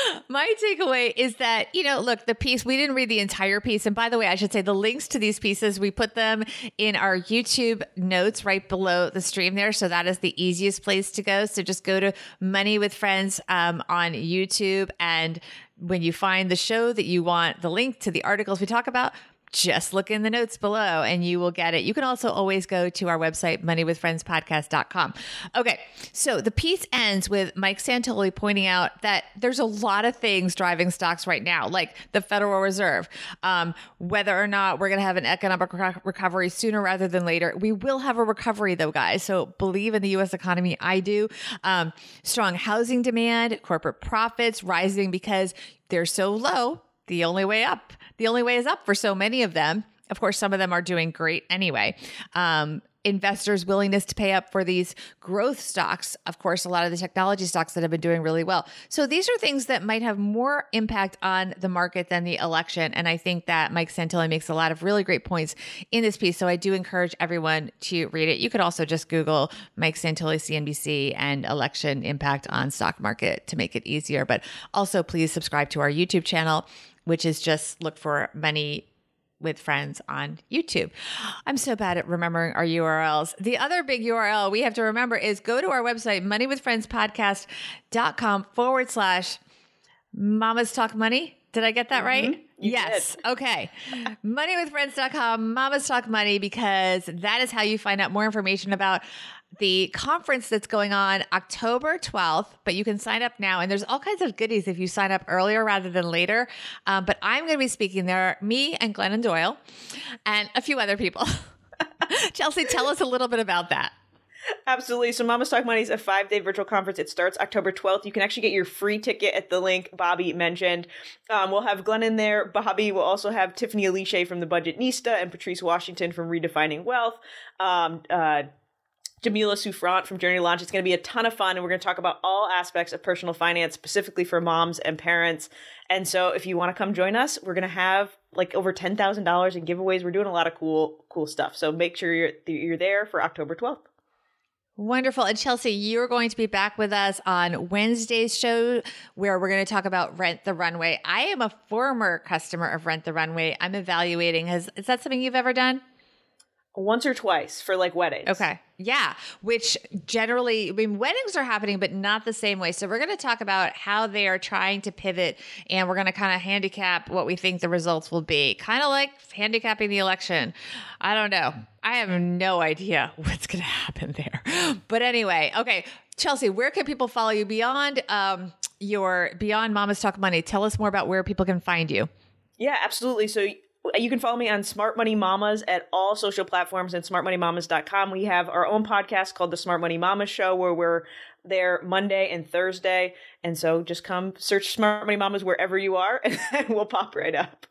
my 0.28 0.52
takeaway 0.62 1.12
is 1.16 1.36
that, 1.36 1.74
you 1.74 1.82
know, 1.82 2.00
look, 2.00 2.26
the 2.26 2.34
piece, 2.34 2.64
we 2.64 2.76
didn't 2.76 2.96
read 2.96 3.08
the 3.08 3.20
entire 3.20 3.60
piece. 3.60 3.86
And 3.86 3.94
by 3.94 4.08
the 4.08 4.18
way, 4.18 4.26
I 4.26 4.34
should 4.34 4.52
say 4.52 4.62
the 4.62 4.74
links 4.74 5.08
to 5.08 5.18
these 5.18 5.38
pieces, 5.38 5.78
we 5.78 5.90
put 5.90 6.14
them 6.14 6.44
in 6.76 6.96
our 6.96 7.16
YouTube 7.16 7.82
notes 7.96 8.44
right 8.44 8.68
below 8.68 9.10
the 9.10 9.20
stream 9.20 9.54
there. 9.54 9.72
So 9.72 9.88
that 9.88 10.06
is 10.06 10.18
the 10.18 10.42
easiest 10.42 10.82
place 10.82 11.10
to 11.12 11.22
go. 11.22 11.46
So 11.46 11.62
just 11.62 11.84
go 11.84 12.00
to 12.00 12.12
Money 12.40 12.78
with 12.78 12.94
Friends 12.94 13.40
um, 13.48 13.82
on 13.88 14.12
YouTube. 14.12 14.90
And 15.00 15.40
when 15.80 16.02
you 16.02 16.12
find 16.12 16.50
the 16.50 16.56
show 16.56 16.92
that 16.92 17.04
you 17.04 17.22
want 17.22 17.62
the 17.62 17.70
link 17.70 18.00
to 18.00 18.10
the 18.10 18.24
articles 18.24 18.60
we 18.60 18.66
talk 18.66 18.86
about, 18.86 19.12
just 19.52 19.94
look 19.94 20.10
in 20.10 20.22
the 20.22 20.30
notes 20.30 20.56
below 20.56 21.02
and 21.02 21.24
you 21.24 21.40
will 21.40 21.50
get 21.50 21.74
it. 21.74 21.84
You 21.84 21.94
can 21.94 22.04
also 22.04 22.28
always 22.28 22.66
go 22.66 22.88
to 22.90 23.08
our 23.08 23.18
website, 23.18 23.64
moneywithfriendspodcast.com. 23.64 25.14
Okay, 25.56 25.80
so 26.12 26.40
the 26.40 26.50
piece 26.50 26.86
ends 26.92 27.30
with 27.30 27.56
Mike 27.56 27.78
Santoli 27.78 28.34
pointing 28.34 28.66
out 28.66 29.00
that 29.02 29.24
there's 29.36 29.58
a 29.58 29.64
lot 29.64 30.04
of 30.04 30.16
things 30.16 30.54
driving 30.54 30.90
stocks 30.90 31.26
right 31.26 31.42
now, 31.42 31.68
like 31.68 31.96
the 32.12 32.20
Federal 32.20 32.60
Reserve, 32.60 33.08
um, 33.42 33.74
whether 33.98 34.38
or 34.38 34.46
not 34.46 34.78
we're 34.78 34.88
going 34.88 35.00
to 35.00 35.06
have 35.06 35.16
an 35.16 35.26
economic 35.26 35.72
recovery 36.04 36.48
sooner 36.48 36.82
rather 36.82 37.08
than 37.08 37.24
later. 37.24 37.54
We 37.58 37.72
will 37.72 37.98
have 37.98 38.18
a 38.18 38.24
recovery, 38.24 38.74
though, 38.74 38.92
guys. 38.92 39.22
So 39.22 39.46
believe 39.58 39.94
in 39.94 40.02
the 40.02 40.10
U.S. 40.10 40.34
economy. 40.34 40.76
I 40.80 41.00
do. 41.00 41.28
Um, 41.64 41.92
strong 42.22 42.54
housing 42.54 43.02
demand, 43.02 43.58
corporate 43.62 44.00
profits 44.00 44.62
rising 44.62 45.10
because 45.10 45.54
they're 45.88 46.06
so 46.06 46.34
low. 46.34 46.82
The 47.06 47.24
only 47.24 47.46
way 47.46 47.64
up 47.64 47.94
the 48.18 48.28
only 48.28 48.42
way 48.42 48.56
is 48.56 48.66
up 48.66 48.84
for 48.84 48.94
so 48.94 49.14
many 49.14 49.42
of 49.42 49.54
them. 49.54 49.84
Of 50.10 50.20
course, 50.20 50.38
some 50.38 50.52
of 50.52 50.58
them 50.58 50.72
are 50.72 50.82
doing 50.82 51.10
great 51.10 51.44
anyway. 51.50 51.96
Um, 52.34 52.82
investors' 53.04 53.64
willingness 53.64 54.04
to 54.04 54.14
pay 54.14 54.32
up 54.32 54.50
for 54.50 54.64
these 54.64 54.94
growth 55.20 55.60
stocks. 55.60 56.16
Of 56.26 56.38
course, 56.38 56.64
a 56.64 56.68
lot 56.68 56.84
of 56.84 56.90
the 56.90 56.96
technology 56.96 57.46
stocks 57.46 57.72
that 57.74 57.82
have 57.82 57.90
been 57.90 58.00
doing 58.00 58.22
really 58.22 58.44
well. 58.44 58.66
So 58.88 59.06
these 59.06 59.28
are 59.28 59.38
things 59.38 59.66
that 59.66 59.82
might 59.82 60.02
have 60.02 60.18
more 60.18 60.66
impact 60.72 61.16
on 61.22 61.54
the 61.58 61.68
market 61.68 62.08
than 62.08 62.24
the 62.24 62.36
election. 62.36 62.92
And 62.94 63.08
I 63.08 63.16
think 63.16 63.46
that 63.46 63.72
Mike 63.72 63.90
Santoli 63.90 64.28
makes 64.28 64.48
a 64.48 64.54
lot 64.54 64.72
of 64.72 64.82
really 64.82 65.04
great 65.04 65.24
points 65.24 65.54
in 65.90 66.02
this 66.02 66.16
piece. 66.16 66.36
So 66.36 66.46
I 66.48 66.56
do 66.56 66.74
encourage 66.74 67.14
everyone 67.20 67.70
to 67.82 68.08
read 68.08 68.28
it. 68.28 68.38
You 68.38 68.50
could 68.50 68.60
also 68.60 68.84
just 68.84 69.08
Google 69.08 69.50
Mike 69.76 69.96
Santoli 69.96 70.36
CNBC 70.36 71.14
and 71.16 71.46
election 71.46 72.02
impact 72.02 72.46
on 72.50 72.70
stock 72.70 73.00
market 73.00 73.46
to 73.46 73.56
make 73.56 73.76
it 73.76 73.86
easier. 73.86 74.24
But 74.24 74.42
also 74.74 75.02
please 75.02 75.32
subscribe 75.32 75.70
to 75.70 75.80
our 75.80 75.90
YouTube 75.90 76.24
channel 76.24 76.66
which 77.08 77.24
is 77.24 77.40
just 77.40 77.82
look 77.82 77.96
for 77.96 78.28
money 78.34 78.86
with 79.40 79.58
friends 79.58 80.00
on 80.08 80.38
YouTube. 80.50 80.90
I'm 81.46 81.56
so 81.56 81.76
bad 81.76 81.96
at 81.96 82.08
remembering 82.08 82.54
our 82.54 82.64
URLs. 82.64 83.34
The 83.38 83.56
other 83.56 83.82
big 83.82 84.02
URL 84.02 84.50
we 84.50 84.60
have 84.62 84.74
to 84.74 84.82
remember 84.82 85.16
is 85.16 85.40
go 85.40 85.60
to 85.60 85.70
our 85.70 85.82
website, 85.82 86.24
moneywithfriendspodcast.com 86.24 88.46
forward 88.52 88.90
slash 88.90 89.38
mamas 90.12 90.72
talk 90.72 90.94
money. 90.94 91.38
Did 91.52 91.64
I 91.64 91.70
get 91.70 91.88
that 91.90 92.04
mm-hmm. 92.04 92.30
right? 92.30 92.47
You 92.58 92.72
yes. 92.72 93.16
Okay. 93.24 93.70
Moneywithfriends.com, 94.24 95.54
mamas 95.54 95.86
talk 95.86 96.08
money, 96.08 96.38
because 96.38 97.04
that 97.06 97.40
is 97.40 97.52
how 97.52 97.62
you 97.62 97.78
find 97.78 98.00
out 98.00 98.10
more 98.10 98.24
information 98.24 98.72
about 98.72 99.02
the 99.58 99.90
conference 99.94 100.48
that's 100.48 100.66
going 100.66 100.92
on 100.92 101.24
October 101.32 101.98
12th, 101.98 102.48
but 102.64 102.74
you 102.74 102.84
can 102.84 102.98
sign 102.98 103.22
up 103.22 103.32
now. 103.38 103.60
And 103.60 103.70
there's 103.70 103.84
all 103.84 103.98
kinds 103.98 104.20
of 104.22 104.36
goodies 104.36 104.68
if 104.68 104.78
you 104.78 104.86
sign 104.86 105.10
up 105.10 105.24
earlier 105.26 105.64
rather 105.64 105.88
than 105.88 106.10
later. 106.10 106.48
Um, 106.86 107.04
but 107.04 107.18
I'm 107.22 107.44
going 107.44 107.54
to 107.54 107.58
be 107.58 107.68
speaking 107.68 108.06
there, 108.06 108.36
me 108.42 108.74
and 108.74 108.94
Glennon 108.94 109.22
Doyle, 109.22 109.56
and 110.26 110.50
a 110.54 110.60
few 110.60 110.78
other 110.78 110.96
people. 110.96 111.26
Chelsea, 112.32 112.64
tell 112.64 112.88
us 112.88 113.00
a 113.00 113.06
little 113.06 113.28
bit 113.28 113.40
about 113.40 113.70
that. 113.70 113.92
Absolutely. 114.66 115.12
So 115.12 115.24
Mama's 115.24 115.48
Talk 115.48 115.64
Money 115.64 115.80
is 115.80 115.90
a 115.90 115.98
five 115.98 116.28
day 116.28 116.40
virtual 116.40 116.64
conference. 116.64 116.98
It 116.98 117.08
starts 117.08 117.38
October 117.38 117.72
12th. 117.72 118.04
You 118.04 118.12
can 118.12 118.22
actually 118.22 118.42
get 118.42 118.52
your 118.52 118.64
free 118.64 118.98
ticket 118.98 119.34
at 119.34 119.50
the 119.50 119.60
link 119.60 119.90
Bobbi 119.96 120.34
mentioned. 120.34 120.86
Um, 121.30 121.50
we'll 121.50 121.62
have 121.62 121.84
Glennon 121.84 122.16
there. 122.16 122.50
Bobbi 122.50 122.92
will 122.92 123.02
also 123.02 123.30
have 123.30 123.54
Tiffany 123.54 123.84
Aliche 123.84 124.26
from 124.26 124.40
the 124.40 124.46
Budgetnista 124.46 125.20
and 125.20 125.30
Patrice 125.30 125.62
Washington 125.62 126.12
from 126.12 126.28
Redefining 126.28 126.84
Wealth. 126.84 127.14
Um, 127.60 128.02
uh, 128.10 128.44
Jamila 129.22 129.56
Souffrant 129.56 130.06
from 130.06 130.18
Journey 130.18 130.38
Launch. 130.38 130.62
It's 130.62 130.70
going 130.70 130.84
to 130.84 130.88
be 130.88 130.92
a 130.92 130.98
ton 130.98 131.26
of 131.26 131.34
fun, 131.34 131.56
and 131.56 131.64
we're 131.64 131.70
going 131.70 131.80
to 131.80 131.84
talk 131.84 131.98
about 131.98 132.18
all 132.22 132.48
aspects 132.48 132.92
of 132.92 133.02
personal 133.02 133.34
finance, 133.34 133.74
specifically 133.74 134.24
for 134.24 134.40
moms 134.40 134.78
and 134.78 134.96
parents. 134.96 135.48
And 135.90 136.06
so, 136.06 136.28
if 136.28 136.46
you 136.46 136.56
want 136.56 136.74
to 136.74 136.78
come 136.78 136.94
join 136.94 137.16
us, 137.16 137.38
we're 137.42 137.54
going 137.54 137.62
to 137.62 137.68
have 137.68 138.16
like 138.34 138.54
over 138.54 138.72
ten 138.72 138.96
thousand 138.96 139.24
dollars 139.24 139.56
in 139.56 139.64
giveaways. 139.64 140.04
We're 140.04 140.12
doing 140.12 140.26
a 140.26 140.32
lot 140.32 140.46
of 140.46 140.54
cool, 140.54 141.04
cool 141.08 141.26
stuff. 141.26 141.56
So 141.56 141.72
make 141.72 141.96
sure 141.96 142.14
you're 142.14 142.30
you're 142.46 142.76
there 142.76 143.06
for 143.06 143.22
October 143.22 143.54
twelfth. 143.54 143.88
Wonderful. 144.78 145.24
And 145.24 145.36
Chelsea, 145.36 145.72
you're 145.72 146.06
going 146.06 146.30
to 146.30 146.36
be 146.36 146.46
back 146.46 146.78
with 146.78 146.92
us 146.92 147.20
on 147.26 147.68
Wednesday's 147.68 148.38
show 148.38 148.80
where 149.16 149.36
we're 149.36 149.48
going 149.48 149.64
to 149.64 149.68
talk 149.68 149.86
about 149.86 150.16
Rent 150.16 150.44
the 150.44 150.54
Runway. 150.54 151.00
I 151.04 151.22
am 151.22 151.42
a 151.42 151.52
former 151.68 152.20
customer 152.20 152.68
of 152.68 152.86
Rent 152.86 153.04
the 153.04 153.12
Runway. 153.12 153.56
I'm 153.60 153.74
evaluating. 153.74 154.46
Has, 154.46 154.70
is 154.76 154.86
that 154.86 155.02
something 155.02 155.20
you've 155.20 155.34
ever 155.34 155.52
done? 155.52 155.80
Once 156.76 157.04
or 157.06 157.12
twice 157.12 157.60
for 157.60 157.76
like 157.76 157.96
weddings. 157.96 158.28
Okay. 158.28 158.60
Yeah. 158.80 159.14
Which 159.42 159.76
generally, 160.06 160.70
I 160.70 160.72
mean, 160.72 160.98
weddings 160.98 161.34
are 161.34 161.42
happening, 161.42 161.80
but 161.80 161.92
not 161.92 162.24
the 162.24 162.32
same 162.32 162.60
way. 162.60 162.70
So 162.70 162.86
we're 162.86 162.98
going 162.98 163.10
to 163.10 163.16
talk 163.16 163.40
about 163.40 163.72
how 163.72 164.06
they 164.06 164.28
are 164.28 164.38
trying 164.38 164.82
to 164.82 164.92
pivot 164.92 165.36
and 165.68 165.88
we're 165.88 165.96
going 165.96 166.06
to 166.06 166.12
kind 166.12 166.32
of 166.32 166.40
handicap 166.40 167.10
what 167.10 167.26
we 167.26 167.34
think 167.34 167.60
the 167.60 167.68
results 167.68 168.12
will 168.12 168.22
be. 168.22 168.54
Kind 168.54 168.84
of 168.84 168.88
like 168.88 169.10
handicapping 169.32 169.90
the 169.90 169.98
election. 169.98 170.54
I 171.00 171.14
don't 171.14 171.30
know. 171.30 171.54
I 171.82 171.96
have 171.96 172.08
no 172.08 172.60
idea 172.60 173.12
what's 173.16 173.48
going 173.48 173.62
to 173.62 173.68
happen 173.68 174.14
there. 174.16 174.76
But 174.86 175.02
anyway, 175.02 175.52
okay. 175.58 175.84
Chelsea, 176.16 176.48
where 176.48 176.70
can 176.70 176.84
people 176.84 177.08
follow 177.08 177.30
you 177.30 177.44
beyond 177.44 178.02
um, 178.08 178.52
your 178.78 179.30
beyond 179.38 179.74
Mama's 179.74 180.00
Talk 180.00 180.18
Money? 180.18 180.40
Tell 180.40 180.62
us 180.62 180.78
more 180.78 180.88
about 180.88 181.08
where 181.08 181.24
people 181.24 181.46
can 181.46 181.60
find 181.60 181.90
you. 181.90 182.08
Yeah, 182.58 182.76
absolutely. 182.84 183.28
So 183.28 183.48
you 183.96 184.10
can 184.10 184.18
follow 184.18 184.36
me 184.36 184.48
on 184.48 184.62
Smart 184.62 184.96
Money 184.96 185.14
Mamas 185.14 185.62
at 185.68 185.88
all 185.92 186.16
social 186.16 186.44
platforms 186.44 186.94
and 186.94 187.04
smartmoneymamas.com. 187.04 188.10
We 188.10 188.24
have 188.24 188.48
our 188.48 188.66
own 188.66 188.84
podcast 188.84 189.34
called 189.34 189.50
The 189.50 189.56
Smart 189.56 189.80
Money 189.80 189.98
Mamas 189.98 190.30
Show 190.30 190.56
where 190.56 190.74
we're 190.74 191.04
there 191.44 191.80
Monday 191.84 192.28
and 192.30 192.50
Thursday. 192.50 193.14
And 193.44 193.56
so 193.56 193.82
just 193.82 194.02
come 194.02 194.34
search 194.36 194.72
Smart 194.72 195.06
Money 195.06 195.16
Mamas 195.16 195.44
wherever 195.44 195.78
you 195.78 195.96
are 195.96 196.20
and 196.52 196.68
we'll 196.68 196.86
pop 196.86 197.14
right 197.14 197.34
up. 197.34 197.67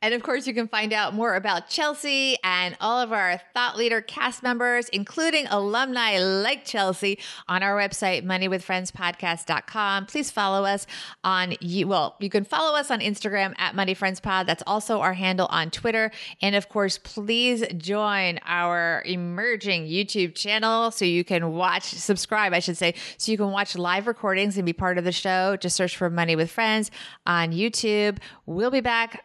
And 0.00 0.14
of 0.14 0.22
course, 0.22 0.46
you 0.46 0.54
can 0.54 0.66
find 0.66 0.92
out 0.92 1.12
more 1.12 1.34
about 1.34 1.68
Chelsea 1.68 2.38
and 2.42 2.76
all 2.80 3.00
of 3.00 3.12
our 3.12 3.40
thought 3.52 3.76
leader 3.76 4.00
cast 4.00 4.42
members, 4.42 4.88
including 4.88 5.46
alumni 5.48 6.18
like 6.18 6.64
Chelsea, 6.64 7.18
on 7.48 7.62
our 7.62 7.76
website, 7.76 8.24
moneywithfriendspodcast.com. 8.24 10.06
Please 10.06 10.30
follow 10.30 10.64
us 10.64 10.86
on, 11.22 11.54
well, 11.84 12.16
you 12.18 12.30
can 12.30 12.44
follow 12.44 12.76
us 12.78 12.90
on 12.90 13.00
Instagram 13.00 13.54
at 13.58 13.74
moneyfriendspod. 13.74 14.46
That's 14.46 14.62
also 14.66 15.00
our 15.00 15.12
handle 15.12 15.46
on 15.50 15.70
Twitter. 15.70 16.10
And 16.40 16.56
of 16.56 16.68
course, 16.68 16.98
please 16.98 17.64
join 17.76 18.40
our 18.46 19.02
emerging 19.04 19.86
YouTube 19.86 20.34
channel 20.34 20.90
so 20.90 21.04
you 21.04 21.24
can 21.24 21.52
watch, 21.52 21.84
subscribe, 21.84 22.52
I 22.54 22.60
should 22.60 22.76
say, 22.76 22.94
so 23.18 23.30
you 23.30 23.38
can 23.38 23.50
watch 23.50 23.76
live 23.76 24.06
recordings 24.06 24.56
and 24.56 24.64
be 24.64 24.72
part 24.72 24.96
of 24.96 25.04
the 25.04 25.12
show. 25.12 25.56
Just 25.56 25.76
search 25.76 25.96
for 25.96 26.08
Money 26.08 26.36
with 26.36 26.50
Friends 26.50 26.90
on 27.26 27.52
YouTube. 27.52 28.18
We'll 28.46 28.70
be 28.70 28.80
back 28.80 29.24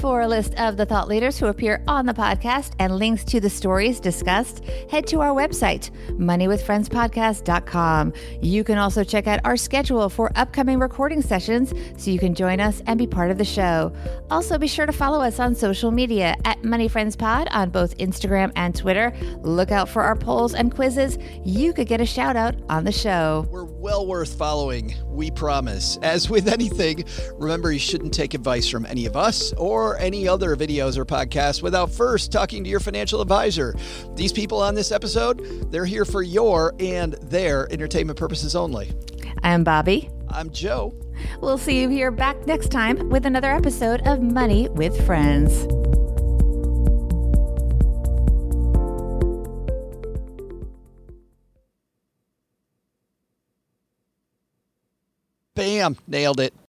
For 0.00 0.22
a 0.22 0.28
list 0.28 0.54
of 0.54 0.78
the 0.78 0.86
thought 0.86 1.08
leaders 1.08 1.38
who 1.38 1.48
appear 1.48 1.84
on 1.86 2.06
the 2.06 2.14
podcast 2.14 2.72
and 2.78 2.96
links 2.96 3.22
to 3.24 3.38
the 3.38 3.50
stories 3.50 4.00
discussed, 4.00 4.64
head 4.90 5.06
to 5.08 5.20
our 5.20 5.34
website, 5.34 5.90
moneywithfriendspodcast.com. 6.12 8.14
You 8.40 8.64
can 8.64 8.78
also 8.78 9.04
check 9.04 9.26
out 9.26 9.40
our 9.44 9.58
schedule 9.58 10.08
for 10.08 10.32
upcoming 10.36 10.78
recording 10.78 11.20
sessions 11.20 11.74
so 11.98 12.10
you 12.10 12.18
can 12.18 12.34
join 12.34 12.60
us 12.60 12.80
and 12.86 12.98
be 12.98 13.06
part 13.06 13.30
of 13.30 13.36
the 13.36 13.44
show. 13.44 13.92
Also, 14.30 14.56
be 14.56 14.66
sure 14.66 14.86
to 14.86 14.92
follow 14.92 15.20
us 15.20 15.38
on 15.38 15.54
social 15.54 15.90
media 15.90 16.34
at 16.46 16.62
MoneyFriendsPod 16.62 17.48
on 17.50 17.68
both 17.68 17.94
Instagram 17.98 18.52
and 18.56 18.74
Twitter. 18.74 19.12
Look 19.42 19.70
out 19.70 19.86
for 19.86 20.00
our 20.00 20.16
polls 20.16 20.54
and 20.54 20.74
quizzes. 20.74 21.18
You 21.44 21.74
could 21.74 21.88
get 21.88 22.00
a 22.00 22.06
shout 22.06 22.36
out 22.36 22.54
on 22.70 22.84
the 22.84 22.92
show. 22.92 23.46
We're 23.50 23.64
well 23.80 24.06
worth 24.06 24.34
following, 24.34 24.94
we 25.06 25.30
promise. 25.30 25.98
As 26.02 26.28
with 26.28 26.48
anything, 26.48 27.04
remember 27.34 27.72
you 27.72 27.78
shouldn't 27.78 28.12
take 28.12 28.34
advice 28.34 28.68
from 28.68 28.84
any 28.84 29.06
of 29.06 29.16
us 29.16 29.54
or 29.54 29.98
any 29.98 30.28
other 30.28 30.54
videos 30.54 30.98
or 30.98 31.06
podcasts 31.06 31.62
without 31.62 31.90
first 31.90 32.30
talking 32.30 32.62
to 32.62 32.68
your 32.70 32.80
financial 32.80 33.22
advisor. 33.22 33.74
These 34.14 34.32
people 34.32 34.60
on 34.60 34.74
this 34.74 34.92
episode, 34.92 35.72
they're 35.72 35.86
here 35.86 36.04
for 36.04 36.22
your 36.22 36.74
and 36.78 37.14
their 37.14 37.72
entertainment 37.72 38.18
purposes 38.18 38.54
only. 38.54 38.92
I'm 39.42 39.64
Bobbi. 39.64 40.12
I'm 40.28 40.50
Joe. 40.50 40.94
We'll 41.40 41.58
see 41.58 41.80
you 41.80 41.88
here 41.88 42.10
back 42.10 42.46
next 42.46 42.70
time 42.70 43.08
with 43.08 43.24
another 43.24 43.50
episode 43.50 44.02
of 44.06 44.20
Money 44.20 44.68
with 44.68 45.06
Friends. 45.06 45.79
Bam, 55.60 55.94
nailed 56.08 56.40
it. 56.40 56.54